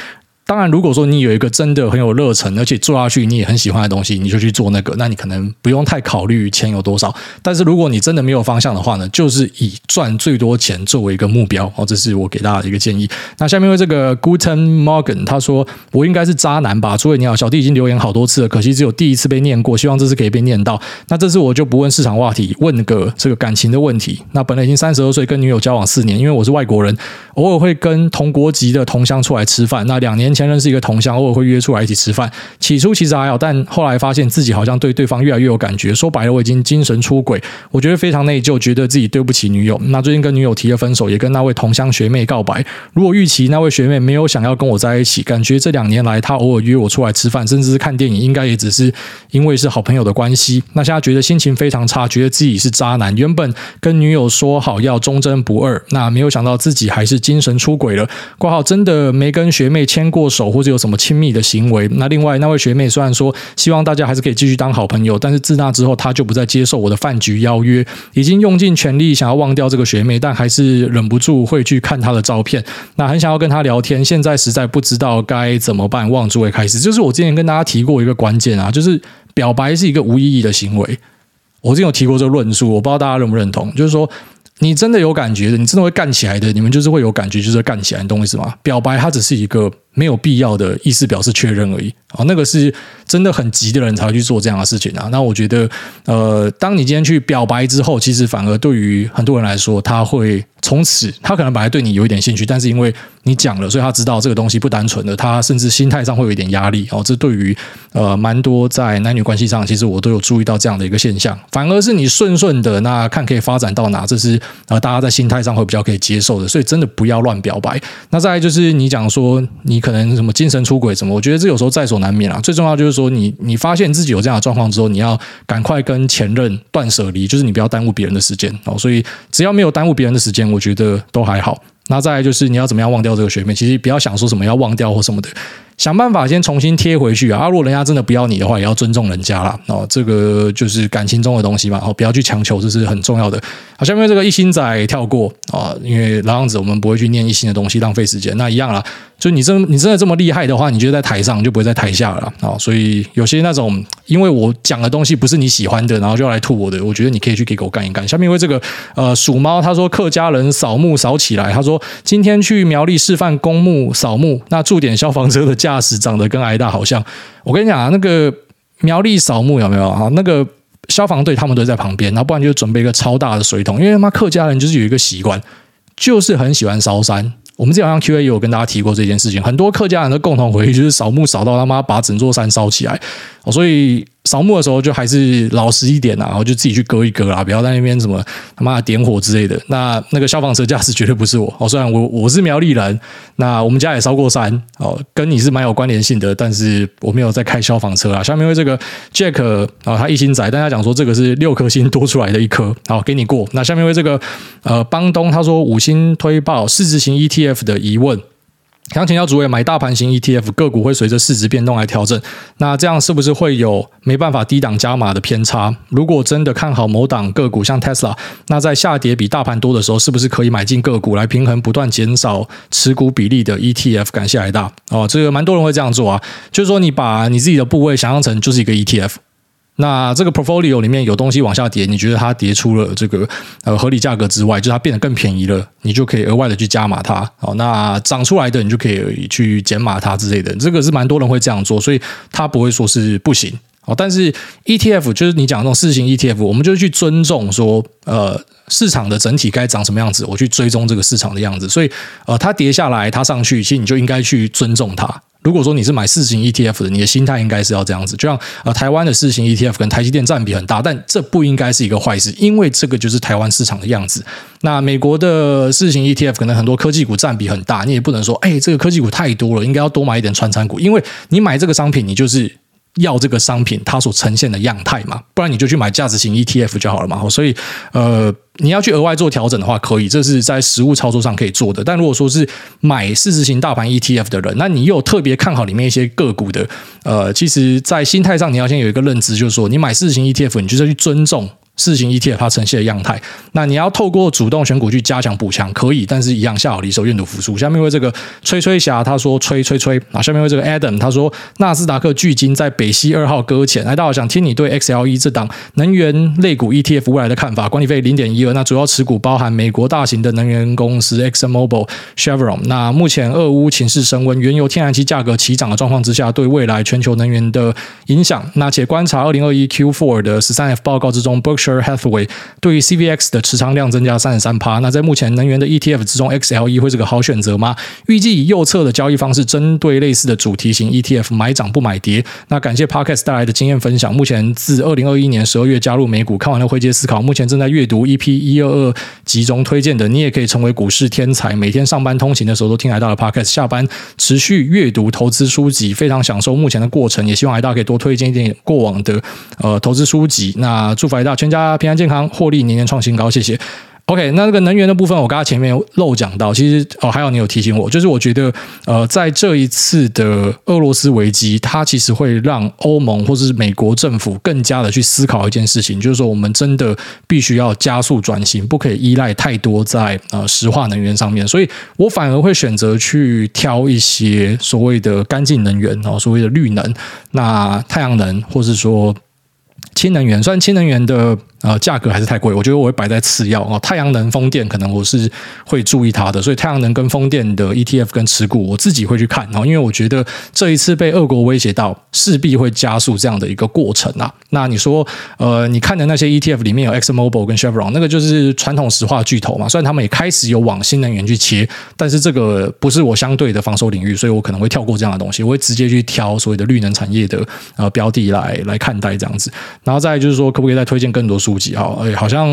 [0.48, 4.94] 当然，如果说你有一个真的很有热忱，而且做下去你也很喜欢的东西，你就去做那个。
[4.96, 7.14] 那你可能不用太考虑钱有多少。
[7.42, 11.70] 但是如果你真的没有方向的话呢，就是以赚最多钱作为一个目标。
[11.76, 13.06] 哦，这是我给大家的一个建议。
[13.36, 16.96] 那下面为这个 Guten Morgan 他说我应该是渣男吧？
[16.96, 20.80] 诸位你好，小弟已经留言好多次了，可惜只有第一次被念过，希望这次可以被念到。
[21.08, 24.22] 那这次我就不问市场话题，问个这个感情的问题。
[24.32, 26.96] 那本来已经三十二岁，跟女友交往四年，因为我是外国人，
[27.34, 29.86] 偶尔会跟同国籍的同乡出来吃饭。
[29.86, 30.34] 那两年。
[30.38, 32.30] 前认识一个同乡，偶尔会约出来一起吃饭。
[32.58, 35.94] 起初其实还好，但后来发现自己好像对对方越来越有感觉。
[35.94, 39.78] 说白了，我已经精神出轨，我觉得非常内疚，觉得自己对不起女友。
[39.86, 42.64] 那最近跟女友提了分手，也跟那位同乡学妹告白。
[42.94, 48.92] 如果预期那位学妹没有想要跟我在一起，感觉这两年来她偶尔约我出来吃饭，甚至是看电影，应该也只是
[49.30, 50.62] 因为是好朋友的关系。
[50.74, 53.14] 那现在觉得心情非常差，觉得自己是渣男。
[53.16, 58.08] 原本跟女友说好要忠贞不二，那没有想到自己还是精神出轨了。
[58.36, 61.88] 挂号真的没跟学妹签过手或者有什么亲密的行为？
[61.92, 72.64] 那另外那位学妹虽然说希望大家还是可以继续当好朋友，但是自那之后她就不再接受我的饭局邀约，已经用尽全力想要忘掉这个学妹，但还是忍不住会去看她的照片。
[72.96, 76.10] 那很想要跟她聊天，现在实在不知道该怎么办。
[76.10, 79.00] 望诸位开始，就是我之前跟大家提过一个关键啊，就是
[79.34, 80.98] 表白是一个无意义的行为。
[81.60, 84.08] 我之前有提过这个论述，我不知道大家认不认同，就是说。
[84.60, 88.52] 你真的有感觉的，你真的会干起来的，你们就是会有感觉，就是干起来，你懂我意思吗？
[88.60, 92.72] 表白它只是一个没有必要的意思表示确认而已啊，那个是
[93.04, 95.08] 真的很急的人才会去做这样的事情啊。
[95.10, 95.68] 那我觉得，
[96.04, 102.94] 呃，当你今天去表白之后，其实反而对于很多人来说，他会从此他可能本来对你有一点兴趣，但是因为
[103.24, 107.02] 你讲了，所以他知道这个东西不单纯的，他甚至心态上会有一点压力哦。
[107.04, 107.56] 这对于
[107.92, 111.38] 呃蛮多在男女关系上，其实我都有注意到这样的一个现象。
[111.50, 116.46] 反而是你顺顺的，那看可以发展到哪，这是呃大家在心态上会比较可以接受的。
[116.46, 117.80] 所以真的不要乱表白。
[118.10, 122.38] 那再就是你讲说你可能什么精神出轨什么，我觉得这有时候在所难免啊。
[122.42, 128.76] 最重要就是说你你发现自己有这样的状况之后，你要赶快跟前任断舍离，就是你不要耽误别人的时间哦。
[128.76, 131.58] 所以只要没有耽误别人的时间，我觉得都还好。
[131.86, 133.54] 那再来就是你要怎么样忘掉这个学妹？
[133.54, 135.30] 其实不要想说什么要忘掉或什么的。
[135.78, 137.38] 想办法先重新贴回去啊！
[137.38, 139.58] 啊，如果人家真的不要你的话，也要尊重人家啦。
[139.68, 141.80] 哦，这个就是感情中的东西嘛。
[141.82, 143.40] 哦，不要去强求，这是很重要的。
[143.76, 148.36] 好，下面这个一心仔跳过啊，因为老样子我们不会去念一心的东西，浪费时间。
[148.36, 148.82] 那一样啦，
[149.20, 152.58] 就你真你真的这么厉害的话，你就在台上就不会在台下了啊。
[152.58, 158.06] 所以有些那种因为我讲的东西不是你喜欢的，然后就要来吐我的，我觉得你可以去给狗干一干。
[158.08, 158.60] 下面因为这个
[158.96, 167.04] 呃鼠猫他说客家人扫墓扫起来，他说今天去苗栗示范公墓扫墓，那驻点消防车的家驾驶长得跟挨打好像，
[167.44, 168.32] 我跟你讲啊，那个
[168.80, 170.08] 苗栗扫墓有没有啊？
[170.12, 170.46] 那个
[170.88, 175.40] 消防队他们都在旁边，然后不然就准备一个超大的水桶，因为他妈客家人就是有一个习惯，
[175.96, 177.32] 就是很喜欢烧山。
[177.56, 183.00] 我们之前好像 Q&A 也有跟大家提过这件事情，很多客家人的共同回忆就是扫墓扫到他妈把整座山烧起来，
[183.50, 184.04] 所以。
[184.24, 188.22] 扫墓的时候就还是老实一点呐，然后就自己去割一割啦，不要在那边什么
[188.54, 189.58] 他妈的点火之类的。
[189.68, 193.00] 那那个消防车驾驶绝对不是我哦，虽然我我是苗栗人，
[193.36, 198.22] 那我们家也烧过山哦，跟你是蛮有关联性的，但是我没有在开消防车啊。
[198.22, 198.78] 下面为这个
[199.14, 203.48] Jack 啊，他一心仔，但他讲说这个是六颗星多出来的一颗，好给你过。
[203.52, 204.20] 那下面为这个
[204.62, 208.20] 呃邦东，他说五星推爆市值型 ETF 的疑问。
[208.94, 212.20] 想请教主委，买大盘型 ETF 个股会随着市值变动来调整，
[212.56, 215.74] 那这样是不是会有没办法低档加码的偏差？
[215.90, 218.16] 如果真的看好某档个股，像 Tesla，
[218.48, 224.08] 那在下跌比大盘多的时候，是不是可以买进个股来平衡不断减少持股比例的 ETF？
[224.10, 229.16] 感谢海大哦，这个蛮多人会这样做啊，就是说你把你自己的部位想象成就是一个 ETF。
[229.80, 233.26] 那这个 portfolio 里面有东西往下跌，你觉得它跌出了这个
[233.62, 237.28] 呃合理价格之外，就是它变得更便宜了，你就可以额外的去加码它。
[237.36, 240.52] 好，那涨出来的你就可以去减码它之类的。
[240.56, 242.00] 这个是蛮多人会这样做，所以
[242.32, 243.56] 它不会说是不行。
[243.80, 244.32] 好，但是
[244.64, 251.68] ETF 就是你讲那种事情 ETF，我们就去尊重说，呃，市场的整体该长什么样子，我去追踪这个市场的样子。
[251.68, 251.90] 所以，
[252.26, 255.08] 呃，它跌下来，它上去，其实你就应该去尊重它。
[255.48, 264.22] 如果说你是买四型 ETF 的，你的心态应该是要这样子，就像呃台湾的四型 ETF 跟台积电占比很大，但这不应该是一个坏事，因为这个就是台湾市场的样子。
[264.60, 272.54] 那美国的四型 ETF 可能很多科技股占比很大，你也不能说，哎，这个科技股太多了，应该要多买一点餐餐股，因为你买这个商品，你就是。
[272.98, 277.28] 要这个商品它所呈现的样态嘛，不然你就去买价值型 ETF 就好了嘛。
[277.28, 277.54] 所以，
[277.92, 281.82] 呃，你要去额外做调整的话，可以，这是在实物操作上可以做的。
[281.84, 282.48] 但如果说是
[282.80, 286.68] 买市值型大盘 ETF 的人，那你又特别看好里面一些个股的，
[287.04, 291.48] 呃，其实，在心态上你要先有一个认知，就是说，你买市值型 ETF，你就是要去尊重。
[291.78, 293.18] 四型 ETF 它呈现的样态，
[293.52, 297.56] 那你要透过主动选股去加强补强，可以，但是一样下好离手，愿赌服输。
[297.56, 298.12] 下面为这个
[298.42, 312.58] 吹吹侠他说吹吹吹啊，下面为这个 Adam 他说纳斯达克巨鲸在北溪二号搁浅，来大家想听你对 XLE 这档能源类股 ETF 未来的看法，管理费零点一二，那主要持股包含美国大型的能源公司 ExxonMobil、Chevron。
[312.64, 317.74] 那目前俄乌情势升温，原油、天然气价格齐涨的状况之下，对未来全球能源的
[318.06, 322.28] 影响，那且观察二零二一 Q4 的十三 F 报告之中，Booksh Hathaway
[322.60, 324.78] 对于 CVX 的持仓量增加三十三趴。
[324.78, 327.76] 那在目前能源的 ETF 之中，XLE 会是个好选择吗？
[328.06, 332.24] 预计以右侧的交易方式，针对类似的主题型 ETF 买涨不买跌。
[332.48, 334.14] 那感谢 Podcast 带来的经验分享。
[334.14, 338.94] 目前自二零二一年十二月加入美股，看完了灰阶思考，目前正在阅读 EP 一二二
[339.24, 340.08] 集中推荐的。
[340.08, 347.26] 你也可以成为股市天才，每天上班通勤的时候都听海大的 Podcast，下班持续阅读投资书籍，非常享受目前的过程。
[347.26, 349.20] 也希望海大可以多推荐一点过往的
[349.58, 350.54] 呃投资书籍。
[350.56, 351.57] 那祝福海大全家。
[351.78, 353.58] 平安健康，获利年年创新高，谢谢。
[354.06, 358.50] OK，那这个能源的部分，我刚刚前面漏讲到，其实哦，还有你有提醒我，就是我觉得
[358.86, 366.96] 呃，在这一次的俄罗斯危机，它其实会让欧盟或者是美国政府更加的去思考一件事情，就是说我们真的
[367.26, 376.94] 必须要加速转型，不可以依赖太多在呃石化能源上面，所以我反而会选择去挑一些所谓的干净能源哦，所谓的绿能，
[377.32, 379.14] 那太阳能或是说。
[379.98, 383.78] 氢能源，虽然氢能源的呃，价格还是太贵，我觉得我会摆在次要哦。
[383.82, 385.30] 太阳能、风电可能我是
[385.66, 389.66] 会注意它的，所以太阳能跟风电的 ETF 跟持股，我自己会去看哦。
[389.66, 394.32] 因为我觉得这一次被俄国威胁到，势必会加速这样的一个过程啊。
[394.50, 395.06] 那你说，
[395.38, 399.68] 呃，你看的那些 ETF 里面有 ExxonMobil 跟 Chevron，那个就是传统石化巨头嘛。
[399.68, 407.44] 虽然他们也开始有往新能源去切，但是这个不是我相对的防守领域，所以我可能会跳过这样的东西，我会直接去挑所谓的绿能产业的
[407.76, 409.52] 呃标的来来看待这样子。
[409.82, 411.58] 然后再就是说，可不可以再推荐更多书？
[411.58, 412.48] 籍哈，哎，好像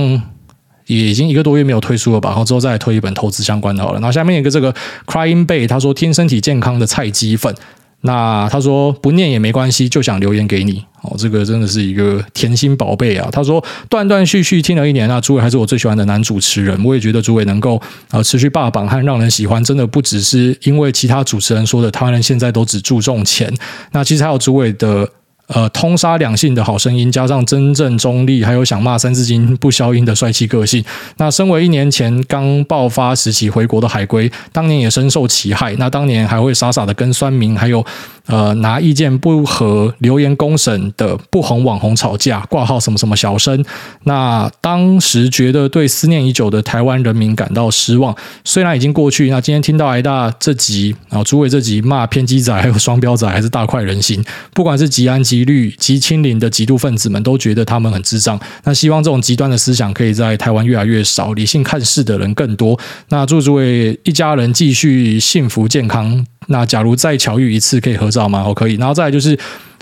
[0.87, 2.29] 也已经一个多月没有推书了吧？
[2.29, 3.99] 然后之后再推一本投资相关的好了。
[3.99, 4.73] 然后下面一个这个
[5.05, 7.53] Crying Bay，他说听身体健康的菜鸡粉，
[8.01, 11.15] 那他说不念也没关系，就想留言给你哦。
[11.17, 13.27] 这个真的是一个甜心宝贝啊。
[13.31, 16.81] 他说断断续续听了一年，那诸位还是我最喜欢的男主持人。
[16.85, 17.81] 我也觉得朱伟能够
[18.11, 23.51] 啊持续霸榜和让人喜欢，真的不只是因为其他主持人说的，他人现在都只注重钱。
[23.91, 25.09] 那其实还有朱伟的。
[25.47, 30.83] 呃，通杀两性的好声音，加上真正中立，还有想骂三字经不消音的帅气个性。
[31.17, 35.75] 那身为一年前刚爆发时期回国的海归，当年也深受其害。
[35.77, 37.85] 那当年还会傻傻的跟酸民，还有
[38.25, 43.63] 呃拿意见不合留言公审的不红网红吵架，挂号什么什么小生。
[44.05, 48.15] 那当时觉得对思念已久的台湾人民感到失望。
[48.43, 54.25] 虽然已经过去，那今天听到挨大这集，然后诸位这集骂偏激仔，还有双标仔，还是大快人心。
[54.51, 55.34] 不管是吉安吉。
[55.35, 58.39] 极绿极亲零的极度分子们都觉得他们很智障。
[58.63, 62.79] 那希望这种极端的思想可以在台湾越来越少，理性看事的人更多。
[63.09, 66.25] 那祝诸位一家人继续幸福健康。
[66.47, 68.45] 那假如再巧遇一次，可以合照吗？
[68.47, 68.75] 我，可以。
[68.75, 69.37] 然后再来就是。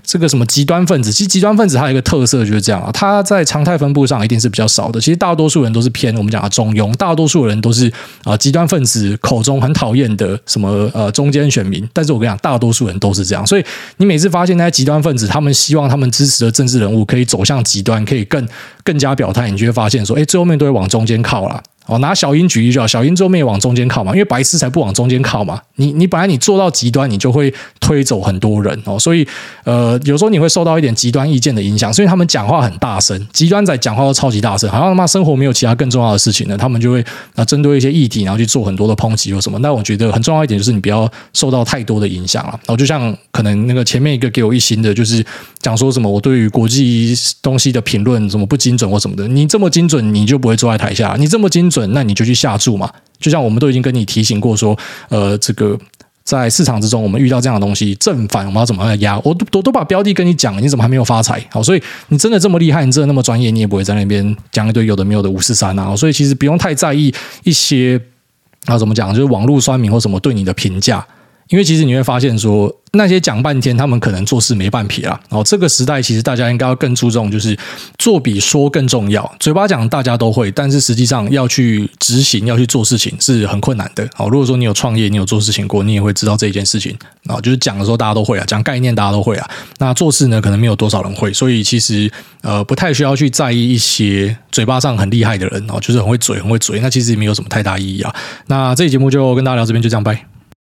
[0.06, 5.00] 这个什么极端分子，其实极端分子它有一个特色就是这样啊，它在常态分布上一定是比较少的。
[5.00, 7.92] 其实大多数人都是偏我们讲的中庸，大多数人都是
[8.24, 11.88] 啊极端分子口中很讨厌的什么呃中间选民。
[11.94, 13.64] 但是我跟你讲，大多数人都是这样，所以
[13.98, 18.48] 你每次发现那些极端分子，他们希望他们支持的政治人物可以走向极端，可以更
[18.84, 21.62] 更加表态，你就会发现说，哎，最后面都会往中间靠了。
[21.86, 25.60] 哦，拿小英举例就好，小英最后面也往中间靠嘛，因为白痴才不往中间靠嘛。
[25.76, 29.28] 你你本来你做到极端，你就会推走很多人哦，所以
[29.64, 37.04] 呃，有时候你会受到一点极端意见的影响，所以他们讲话很大声，极端仔讲话都超级大声，好像他妈生活没有其他更重要的事情呢，他们就会
[37.36, 39.60] 啊针对一些议题，然后去做很多的抨击或什么。
[39.60, 42.52] 那我觉得很重要一点就是你不要受到太多的影响了。
[42.52, 45.26] 然后就像可能那个前面一个给我一星的，就是
[45.60, 51.92] 讲说什么我对于国际东西的评论什么不精准或什么的，你这么精准，你就不会坐在台下，你这么精准。
[51.94, 52.88] 那你就去下注嘛。
[53.20, 54.78] 就像我们都已经跟你提醒过说，
[55.10, 55.78] 呃，这个
[56.24, 59.18] 在市场之中，我们遇到这样的东西，正反我们要怎么来压？
[59.24, 61.44] 我都都都把标的跟你讲了，你怎么还没有发财？
[61.50, 65.96] 好，所以你真的这么厉害，你真的那么专业，你也不会在那边讲一堆有的没有的五四三啊。
[65.96, 67.14] 所以其实不用太在意
[67.44, 68.00] 一些
[68.66, 71.06] 啊，怎么讲，就是网络酸民或什么对你的评价。
[71.54, 75.20] 因为其实你会发现说，那些讲半天，他们可能做事没半撇啊。
[75.30, 77.56] 然后这个时代，其实大家应该要更注重，就是
[78.00, 79.32] 做比说更重要。
[79.40, 84.10] 嘴巴讲大家都会，但是实际上要去执行、要去做事情是很困难的。
[84.16, 86.98] 好，如果说你有创业，你有做事情过，你也会知道这一件事情。
[87.22, 89.48] 然后就是讲的时候大家都会啊，讲概念大家都会啊。
[89.78, 98.12] 那做事呢，可能没有多少人会，所以其实呃不太需要去在意一些嘴巴上很厉害的人哦，就是很会嘴、很会嘴，那其实也没有什么太大意义啊。
[98.48, 100.33] 那这期节目就跟大家聊这边，就这样拜。